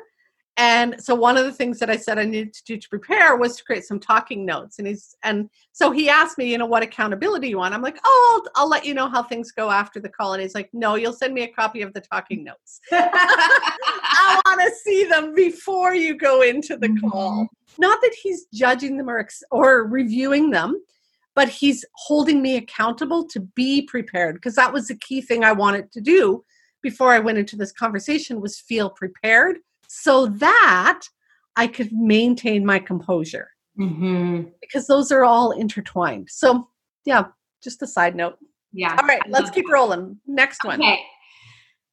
[0.57, 3.35] And so one of the things that I said I needed to do to prepare
[3.35, 4.79] was to create some talking notes.
[4.79, 7.73] And he's and so he asked me, you know, what accountability you want.
[7.73, 10.33] I'm like, oh, I'll, I'll let you know how things go after the call.
[10.33, 12.79] And he's like, no, you'll send me a copy of the talking notes.
[12.91, 17.43] I want to see them before you go into the call.
[17.43, 17.81] Mm-hmm.
[17.81, 20.81] Not that he's judging them or or reviewing them,
[21.35, 25.51] but he's holding me accountable to be prepared because that was the key thing I
[25.51, 26.43] wanted to do
[26.81, 31.01] before I went into this conversation was feel prepared so that
[31.55, 33.49] I could maintain my composure.
[33.77, 34.49] Mm-hmm.
[34.61, 36.29] Because those are all intertwined.
[36.31, 36.69] So,
[37.05, 37.25] yeah,
[37.61, 38.37] just a side note.
[38.71, 38.95] Yeah.
[38.99, 40.19] All right, let's keep rolling.
[40.27, 40.81] Next one.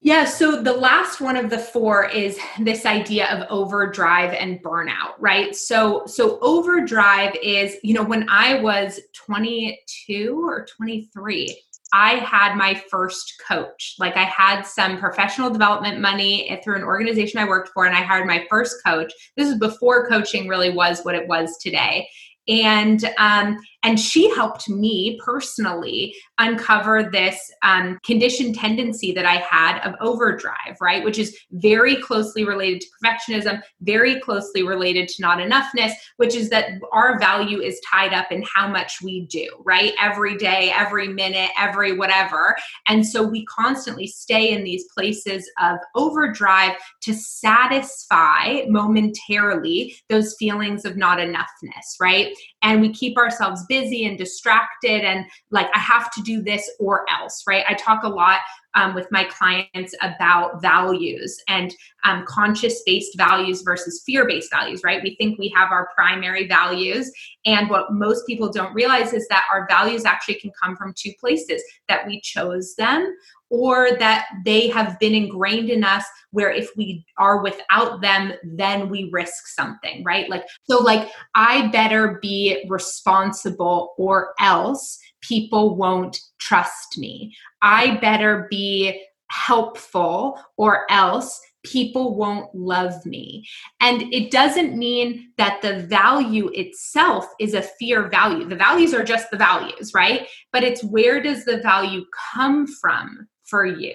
[0.05, 5.15] Yeah, so the last one of the four is this idea of overdrive and burnout,
[5.21, 5.55] right?
[5.55, 11.57] So so overdrive is, you know, when I was 22 or 23,
[11.93, 13.95] I had my first coach.
[14.01, 18.03] Like I had some professional development money through an organization I worked for, and I
[18.03, 19.13] hired my first coach.
[19.37, 22.09] This is before coaching really was what it was today
[22.49, 29.81] and um, and she helped me personally uncover this um, conditioned tendency that I had
[29.81, 31.05] of overdrive, right?
[31.05, 36.49] Which is very closely related to perfectionism, very closely related to not enoughness, which is
[36.51, 39.93] that our value is tied up in how much we do, right?
[40.01, 42.57] Every day, every minute, every whatever.
[42.89, 50.85] And so we constantly stay in these places of overdrive to satisfy momentarily those feelings
[50.85, 52.35] of not enoughness, right?
[52.63, 57.07] And we keep ourselves busy and distracted and like, I have to do this or
[57.11, 57.65] else, right?
[57.67, 58.41] I talk a lot
[58.75, 64.83] um, with my clients about values and um, conscious based values versus fear based values,
[64.85, 65.03] right?
[65.03, 67.11] We think we have our primary values.
[67.47, 71.13] And what most people don't realize is that our values actually can come from two
[71.19, 73.17] places that we chose them
[73.53, 78.89] or that they have been ingrained in us where if we are without them then
[78.89, 86.19] we risk something right like so like i better be responsible or else people won't
[86.41, 93.47] trust me i better be helpful or else people won't love me.
[93.81, 98.49] And it doesn't mean that the value itself is a fear value.
[98.49, 100.27] The values are just the values, right?
[100.53, 103.95] But it's where does the value come from for you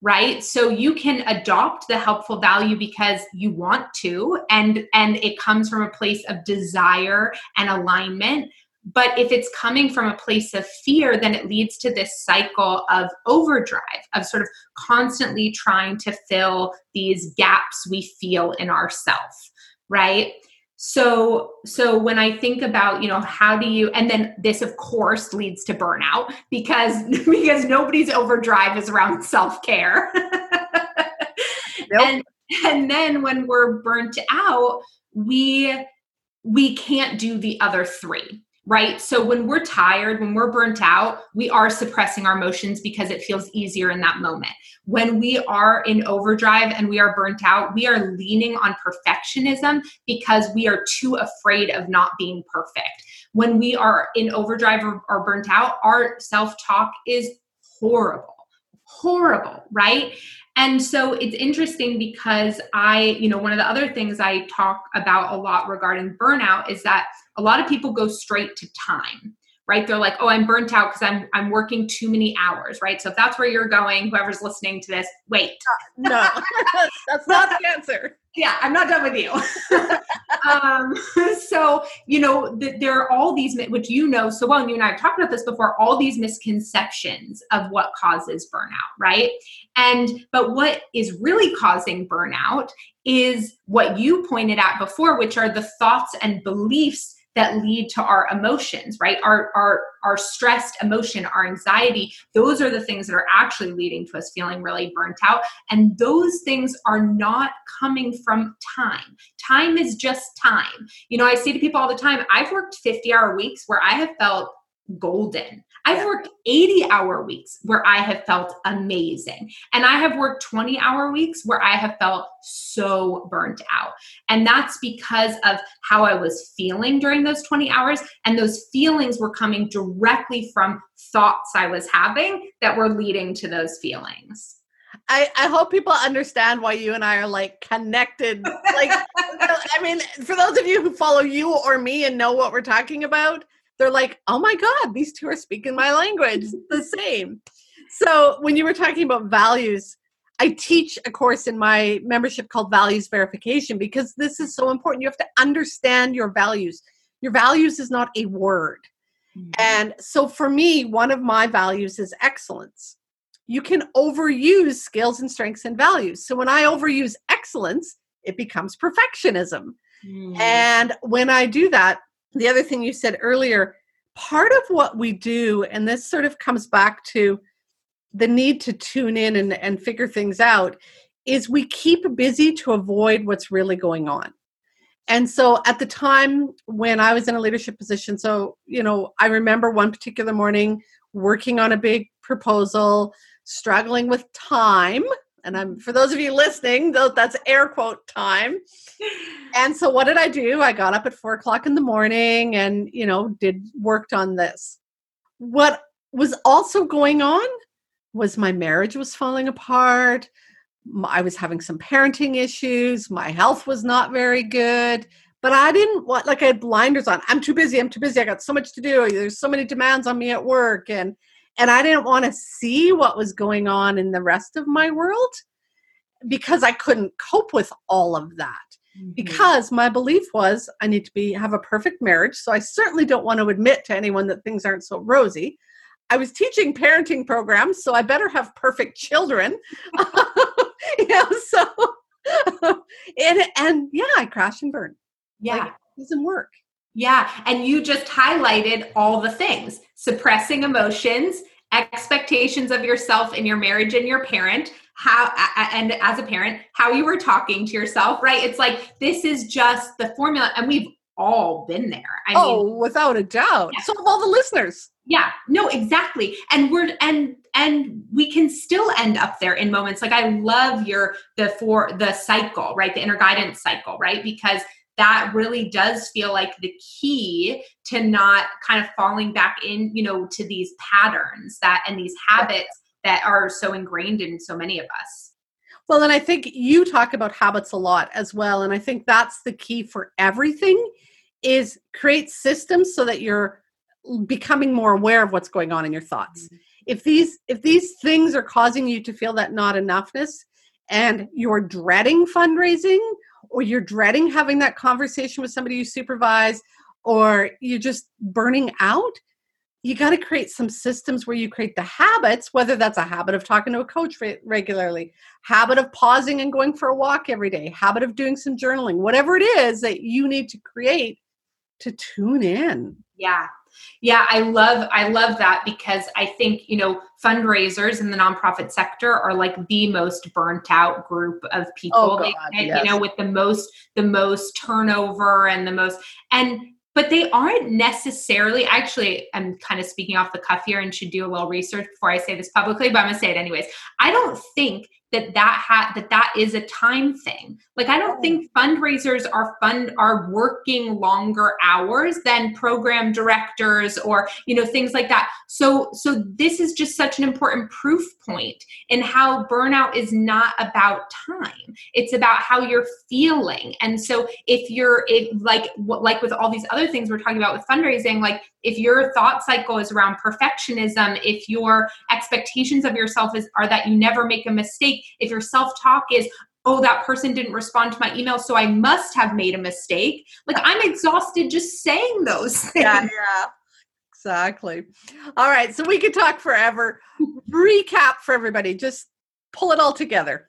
[0.00, 0.44] right?
[0.44, 5.68] So you can adopt the helpful value because you want to and and it comes
[5.68, 8.50] from a place of desire and alignment.
[8.84, 12.84] But if it's coming from a place of fear then it leads to this cycle
[12.90, 19.50] of overdrive of sort of constantly trying to fill these gaps we feel in ourself
[19.88, 20.32] right
[20.80, 24.76] so so when i think about you know how do you and then this of
[24.76, 30.12] course leads to burnout because because nobody's overdrive is around self-care
[31.90, 32.06] nope.
[32.06, 32.22] and
[32.64, 34.80] and then when we're burnt out
[35.12, 35.84] we
[36.44, 39.00] we can't do the other three right?
[39.00, 43.22] So when we're tired, when we're burnt out, we are suppressing our emotions because it
[43.22, 44.52] feels easier in that moment.
[44.84, 49.80] When we are in overdrive and we are burnt out, we are leaning on perfectionism
[50.06, 53.02] because we are too afraid of not being perfect.
[53.32, 57.30] When we are in overdrive or, or burnt out, our self talk is
[57.80, 58.37] horrible
[58.88, 60.14] horrible, right?
[60.56, 64.82] And so it's interesting because I, you know, one of the other things I talk
[64.94, 69.36] about a lot regarding burnout is that a lot of people go straight to time
[69.68, 69.86] right?
[69.86, 73.00] They're like oh i'm burnt out because i'm i'm working too many hours right?
[73.00, 75.50] So if that's where you're going whoever's listening to this wait.
[75.50, 76.28] Uh, no.
[77.06, 79.32] That's not the answer yeah i'm not done with you.
[80.48, 80.94] Um,
[81.48, 84.76] so you know th- there are all these which you know so well and you
[84.76, 89.30] and i have talked about this before all these misconceptions of what causes burnout right?
[89.76, 92.70] And but what is really causing burnout
[93.04, 98.02] is what you pointed out before which are the thoughts and beliefs that lead to
[98.02, 99.18] our emotions right?
[99.22, 104.06] Our our our stressed emotion our anxiety those are the things that are actually leading
[104.06, 105.42] to us feeling really burnt out.
[105.70, 109.16] And those things are not coming from time.
[109.46, 110.86] Time is just time.
[111.08, 113.80] You know i say to people all the time i've worked 50 hour weeks where
[113.82, 114.50] i have felt
[114.98, 115.64] golden.
[115.84, 119.50] I've worked 80 hour weeks where I have felt amazing.
[119.72, 123.92] And I have worked 20 hour weeks where I have felt so burnt out.
[124.28, 128.00] And that's because of how I was feeling during those 20 hours.
[128.24, 130.82] And those feelings were coming directly from
[131.12, 134.56] thoughts I was having that were leading to those feelings.
[135.08, 138.44] I, I hope people understand why you and I are like connected.
[138.44, 142.52] Like, I mean, for those of you who follow you or me and know what
[142.52, 143.44] we're talking about,
[143.78, 146.46] they're like, oh my God, these two are speaking my language.
[146.68, 147.40] the same.
[147.90, 149.96] So when you were talking about values,
[150.40, 155.02] I teach a course in my membership called Values Verification because this is so important.
[155.02, 156.82] You have to understand your values.
[157.20, 158.80] Your values is not a word.
[159.36, 159.50] Mm-hmm.
[159.58, 162.96] And so for me, one of my values is excellence.
[163.46, 166.26] You can overuse skills and strengths and values.
[166.26, 169.74] So when I overuse excellence, it becomes perfectionism.
[170.06, 170.40] Mm-hmm.
[170.40, 172.00] And when I do that,
[172.34, 173.76] the other thing you said earlier,
[174.14, 177.40] part of what we do, and this sort of comes back to
[178.12, 180.76] the need to tune in and, and figure things out,
[181.26, 184.32] is we keep busy to avoid what's really going on.
[185.08, 189.12] And so at the time when I was in a leadership position, so, you know,
[189.18, 193.14] I remember one particular morning working on a big proposal,
[193.44, 195.04] struggling with time
[195.44, 198.58] and I'm for those of you listening, that's air quote time.
[199.54, 200.60] And so what did I do?
[200.60, 204.36] I got up at four o'clock in the morning and you know did worked on
[204.36, 204.78] this.
[205.38, 205.82] What
[206.12, 207.46] was also going on
[208.12, 210.28] was my marriage was falling apart.
[211.04, 213.10] I was having some parenting issues.
[213.10, 215.06] My health was not very good.
[215.40, 217.20] But I didn't want like I had blinders on.
[217.28, 217.78] I'm too busy.
[217.78, 218.20] I'm too busy.
[218.20, 219.08] I got so much to do.
[219.08, 221.14] There's so many demands on me at work and
[221.58, 224.90] and I didn't want to see what was going on in the rest of my
[224.90, 225.34] world
[226.26, 228.56] because I couldn't cope with all of that.
[228.98, 229.10] Mm-hmm.
[229.14, 232.36] Because my belief was I need to be have a perfect marriage.
[232.36, 235.58] So I certainly don't want to admit to anyone that things aren't so rosy.
[236.10, 239.58] I was teaching parenting programs, so I better have perfect children.
[240.98, 241.66] you know, so
[243.18, 244.96] and and yeah, I crash and burn.
[245.40, 245.58] Yeah.
[245.58, 246.50] Like, it doesn't work.
[246.98, 247.30] Yeah.
[247.46, 251.42] And you just highlighted all the things suppressing emotions,
[251.72, 255.32] expectations of yourself in your marriage and your parent, how,
[255.72, 258.42] and as a parent, how you were talking to yourself, right?
[258.42, 260.50] It's like this is just the formula.
[260.56, 262.02] And we've all been there.
[262.26, 263.70] I oh, mean, without a doubt.
[263.74, 263.82] Yeah.
[263.82, 264.90] So have all the listeners.
[265.06, 266.36] Yeah, no, exactly.
[266.50, 270.02] And we're and and we can still end up there in moments.
[270.02, 272.92] Like I love your the for the cycle, right?
[272.92, 274.22] The inner guidance cycle, right?
[274.22, 274.62] Because
[274.98, 280.02] that really does feel like the key to not kind of falling back in, you
[280.02, 284.78] know, to these patterns that and these habits that are so ingrained in so many
[284.78, 285.32] of us.
[285.88, 288.62] Well, and I think you talk about habits a lot as well.
[288.62, 290.92] And I think that's the key for everything
[291.42, 293.62] is create systems so that you're
[294.26, 296.44] becoming more aware of what's going on in your thoughts.
[296.44, 296.56] Mm-hmm.
[296.86, 300.30] If these if these things are causing you to feel that not enoughness
[300.90, 302.98] and you're dreading fundraising
[303.50, 306.60] or you're dreading having that conversation with somebody you supervise
[307.04, 309.12] or you're just burning out
[309.84, 313.34] you got to create some systems where you create the habits whether that's a habit
[313.34, 317.50] of talking to a coach regularly habit of pausing and going for a walk every
[317.50, 321.18] day habit of doing some journaling whatever it is that you need to create
[321.80, 322.96] to tune in.
[323.16, 323.46] Yeah
[324.00, 328.70] yeah i love i love that because i think you know fundraisers in the nonprofit
[328.70, 332.84] sector are like the most burnt out group of oh, people oh, God, they, yes.
[332.84, 335.98] you know with the most the most turnover and the most
[336.32, 336.60] and
[336.94, 341.10] but they aren't necessarily actually i'm kind of speaking off the cuff here and should
[341.10, 343.36] do a little research before i say this publicly but i'm going to say it
[343.36, 343.66] anyways
[344.00, 347.58] i don't think that that ha- that that is a time thing.
[347.76, 354.28] Like i don't think fundraisers are fund are working longer hours than program directors or
[354.46, 355.28] you know things like that.
[355.48, 360.54] So so this is just such an important proof point in how burnout is not
[360.58, 361.74] about time.
[361.94, 363.74] It's about how you're feeling.
[363.80, 367.54] And so if you're if like like with all these other things we're talking about
[367.54, 371.88] with fundraising like if your thought cycle is around perfectionism if your
[372.18, 375.04] expectations of yourself is are that you never make a mistake.
[375.20, 376.28] If your self-talk is
[376.64, 380.26] oh that person didn't respond to my email so i must have made a mistake
[380.48, 382.84] like i'm exhausted just saying those things.
[382.84, 383.44] yeah yeah.
[384.14, 384.82] Exactly.
[385.36, 387.00] All right so we could talk forever.
[387.48, 388.74] Recap for everybody.
[388.74, 389.06] Just
[389.52, 390.47] pull it all together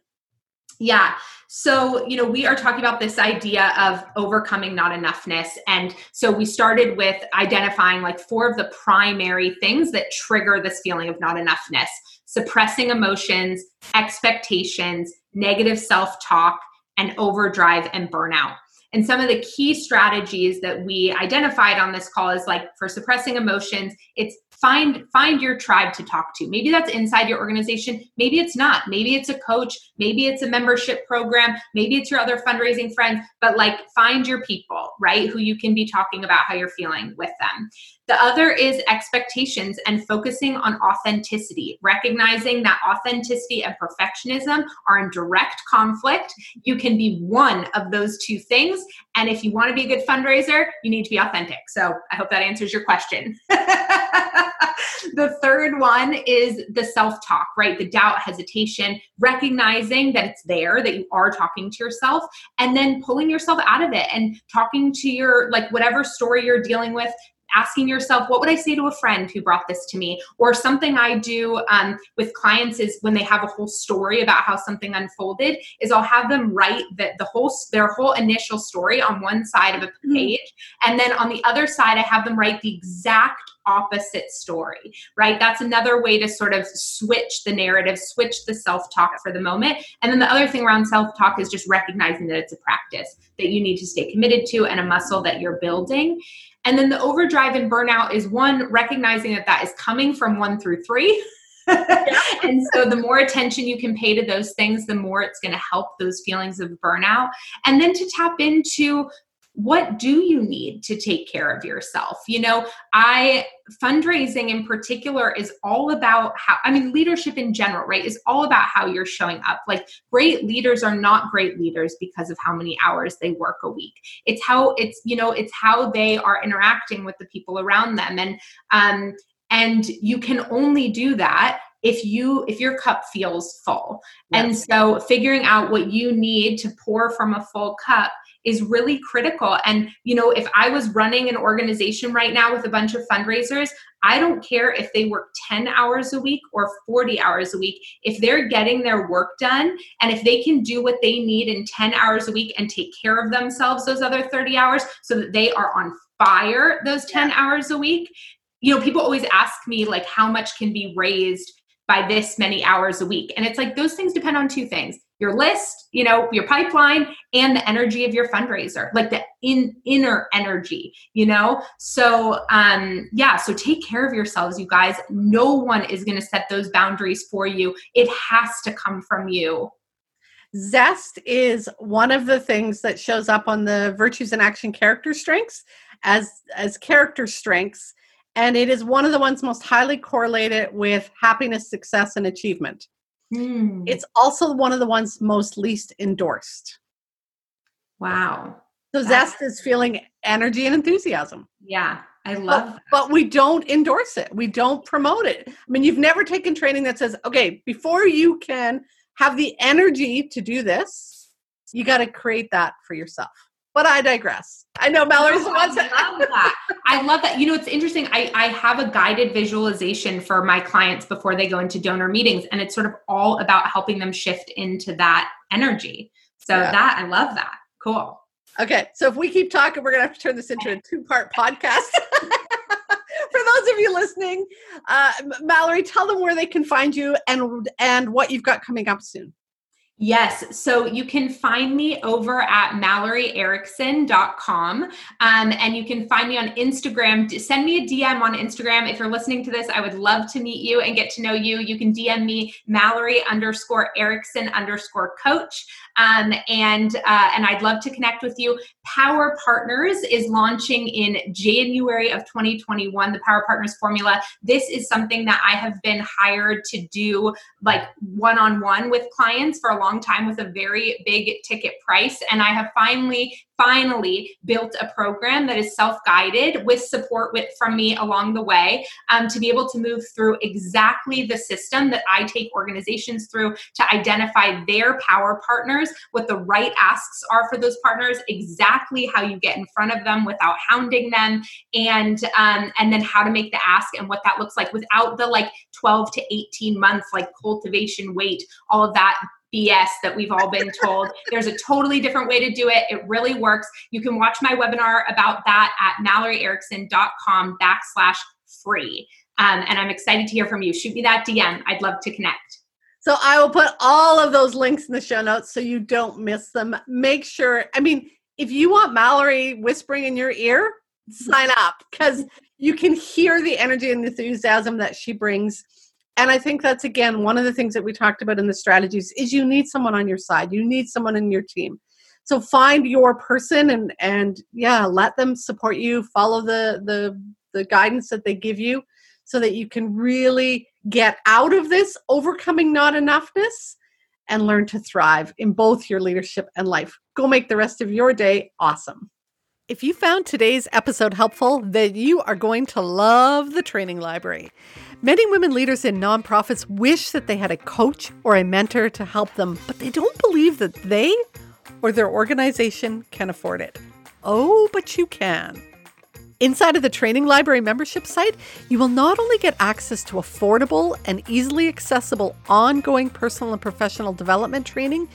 [0.80, 1.16] yeah.
[1.48, 5.50] So, you know, we are talking about this idea of overcoming not enoughness.
[5.68, 10.82] And so we started with identifying like four of the primary things that trigger this
[10.84, 11.88] feeling of not enoughness
[12.30, 13.64] suppressing emotions,
[13.96, 16.60] expectations, negative self talk,
[16.98, 18.56] and overdrive and burnout.
[18.94, 22.88] And some of the key strategies that we identified on this call is like for
[22.88, 28.04] suppressing emotions, it's find find your tribe to talk to maybe that's inside your organization
[28.18, 32.20] maybe it's not maybe it's a coach maybe it's a membership program maybe it's your
[32.20, 36.42] other fundraising friends but like find your people right who you can be talking about
[36.42, 37.70] how you're feeling with them
[38.10, 45.12] the other is expectations and focusing on authenticity, recognizing that authenticity and perfectionism are in
[45.12, 46.34] direct conflict.
[46.64, 48.84] You can be one of those two things.
[49.16, 51.60] And if you want to be a good fundraiser, you need to be authentic.
[51.68, 53.38] So I hope that answers your question.
[55.14, 57.78] the third one is the self talk, right?
[57.78, 62.24] The doubt, hesitation, recognizing that it's there, that you are talking to yourself,
[62.58, 66.62] and then pulling yourself out of it and talking to your, like, whatever story you're
[66.62, 67.12] dealing with,
[67.56, 70.22] asking yourself, what would I say to a friend who brought this to me?
[70.38, 74.44] Or something I do um, with clients is when they have a whole story about
[74.44, 79.02] how something unfolded, is I'll have them write that the whole their whole initial story
[79.02, 80.14] on one side of a mm-hmm.
[80.14, 80.92] page, mm-hmm.
[80.92, 85.40] and then on the other side, I have them write the exact opposite story, right?
[85.40, 89.42] That's another way to sort of switch the narrative, switch the self talk for the
[89.42, 89.78] moment.
[90.02, 93.16] And then the other thing around self talk is just recognizing that it's a practice
[93.38, 96.20] that you need to stay committed to and a muscle that you're building.
[96.70, 100.60] And then the overdrive and burnout is one, recognizing that that is coming from one
[100.60, 101.26] through three.
[101.68, 105.52] and so the more attention you can pay to those things, the more it's going
[105.52, 107.32] to help those feelings of burnout.
[107.66, 109.10] And then to tap into
[109.54, 112.20] what do you need to take care of yourself?
[112.28, 113.46] You know i
[113.84, 118.44] fundraising in particular is all about how i mean leadership in general right is all
[118.44, 119.62] about how you're showing up.
[119.68, 123.70] Like great leaders are not great leaders because of how many hours they work a
[123.70, 123.94] week.
[124.26, 128.20] It's how it's you know it's how they are interacting with the people around them.
[128.20, 128.40] And
[128.72, 129.16] um
[129.52, 134.02] and you can only do that if you if your cup feels full.
[134.32, 134.44] Yes.
[134.44, 138.12] and so figuring out what you need to pour from a full cup
[138.46, 139.58] is really critical.
[139.66, 143.06] And, you know, if I was running an organization right now with a bunch of
[143.12, 143.70] fundraisers,
[144.02, 147.82] I don't care if they work 10 hours a week or 40 hours a week.
[148.04, 151.66] If they're getting their work done and if they can do what they need in
[151.66, 155.34] 10 hours a week and take care of themselves those other 30 hours so that
[155.34, 158.10] they are on fire those 10 hours a week,
[158.62, 161.54] you know, people always ask me, like, how much can be raised
[161.88, 163.34] by this many hours a week?
[163.36, 167.08] And it's like those things depend on two things your list, you know, your pipeline
[167.34, 171.62] and the energy of your fundraiser, like the in inner energy, you know?
[171.78, 174.96] So um yeah, so take care of yourselves, you guys.
[175.10, 177.76] No one is going to set those boundaries for you.
[177.94, 179.70] It has to come from you.
[180.56, 185.14] Zest is one of the things that shows up on the virtues and action character
[185.14, 185.64] strengths
[186.04, 187.94] as as character strengths
[188.36, 192.88] and it is one of the ones most highly correlated with happiness, success and achievement.
[193.34, 193.84] Mm.
[193.86, 196.80] It's also one of the ones most least endorsed.
[198.00, 198.62] Wow.
[198.94, 201.48] So That's, Zest is feeling energy and enthusiasm.
[201.64, 204.34] Yeah, I love but, but, we don't endorse it.
[204.34, 205.48] We don't promote it.
[205.48, 208.82] I mean, you've never taken training that says, okay, before you can
[209.16, 211.32] have the energy to do this,
[211.72, 213.30] you got to create that for yourself.
[213.74, 214.66] But I digress.
[214.80, 216.56] I know Mallory's no, wants I love that.
[216.88, 217.40] I love that.
[217.40, 218.08] You know, it's interesting.
[218.12, 222.46] I, I have a guided visualization for my clients before they go into donor meetings,
[222.52, 226.12] and it's sort of all about helping them shift into that energy.
[226.38, 226.72] So yeah.
[226.72, 227.56] that I love that.
[227.84, 228.20] Cool.
[228.60, 228.88] Okay.
[228.96, 231.92] So if we keep talking, we're gonna have to turn this into a two-part podcast.
[233.32, 234.46] for those of you listening,
[234.88, 235.12] uh,
[235.42, 239.02] Mallory, tell them where they can find you and and what you've got coming up
[239.02, 239.34] soon.
[240.02, 240.58] Yes.
[240.58, 244.84] So you can find me over at malloryerickson.com.
[244.84, 247.30] Um, and you can find me on Instagram.
[247.38, 248.90] Send me a DM on Instagram.
[248.90, 251.34] If you're listening to this, I would love to meet you and get to know
[251.34, 251.60] you.
[251.60, 255.66] You can DM me Mallory underscore Erickson underscore coach.
[255.98, 258.58] Um, and uh, and I'd love to connect with you.
[258.96, 263.14] Power Partners is launching in January of 2021.
[263.14, 264.22] The Power Partners formula.
[264.42, 269.10] This is something that I have been hired to do like one on one with
[269.12, 273.36] clients for a long time with a very big ticket price, and I have finally
[273.60, 278.86] finally built a program that is self-guided with support with, from me along the way
[279.10, 283.54] um, to be able to move through exactly the system that i take organizations through
[283.76, 289.22] to identify their power partners what the right asks are for those partners exactly how
[289.22, 291.42] you get in front of them without hounding them
[291.74, 295.18] and um, and then how to make the ask and what that looks like without
[295.18, 299.20] the like 12 to 18 months like cultivation wait all of that
[299.54, 301.10] BS that we've all been told.
[301.30, 302.84] There's a totally different way to do it.
[302.90, 303.68] It really works.
[303.92, 308.18] You can watch my webinar about that at malloryerickson.com backslash
[308.64, 309.08] free.
[309.38, 310.74] Um, and I'm excited to hear from you.
[310.74, 311.62] Shoot me that DM.
[311.66, 312.60] I'd love to connect.
[313.02, 316.20] So I will put all of those links in the show notes so you don't
[316.20, 316.76] miss them.
[316.88, 320.74] Make sure, I mean, if you want Mallory whispering in your ear,
[321.10, 322.26] sign up because
[322.58, 325.64] you can hear the energy and enthusiasm that she brings
[326.20, 328.54] and i think that's again one of the things that we talked about in the
[328.54, 330.52] strategies is you need someone on your side.
[330.54, 331.80] You need someone in your team.
[332.24, 336.04] So find your person and and yeah let them support you.
[336.04, 337.20] Follow the the
[337.54, 338.84] the guidance that they give you
[339.26, 343.76] so that you can really get out of this overcoming not enoughness
[344.28, 346.98] and learn to thrive in both your leadership and life.
[347.16, 349.10] Go make the rest of your day awesome.
[349.68, 354.50] If you found today's episode helpful, then you are going to love the training library.
[355.02, 359.06] Many women leaders in nonprofits wish that they had a coach or a mentor to
[359.06, 361.16] help them, but they don't believe that they
[361.82, 363.80] or their organization can afford it.
[364.26, 365.62] Oh, but you can.
[366.42, 368.36] Inside of the Training Library membership site,
[368.68, 374.12] you will not only get access to affordable and easily accessible ongoing personal and professional
[374.12, 375.08] development training,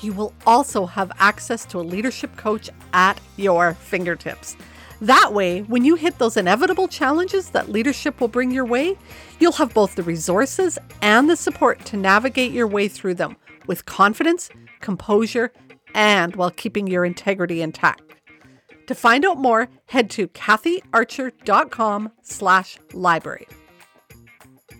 [0.00, 4.56] you will also have access to a leadership coach at your fingertips.
[5.04, 8.96] That way, when you hit those inevitable challenges that leadership will bring your way,
[9.38, 13.36] you'll have both the resources and the support to navigate your way through them
[13.66, 14.48] with confidence,
[14.80, 15.52] composure,
[15.94, 18.14] and while keeping your integrity intact.
[18.86, 23.46] To find out more, head to kathyarcher.com slash library.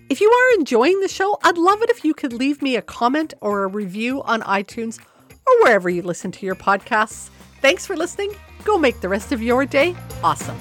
[0.09, 2.83] If you are enjoying the show, I'd love it if you could leave me a
[2.83, 4.99] comment or a review on iTunes
[5.47, 7.29] or wherever you listen to your podcasts.
[7.61, 8.35] Thanks for listening
[8.65, 10.57] Go make the rest of your day awesome.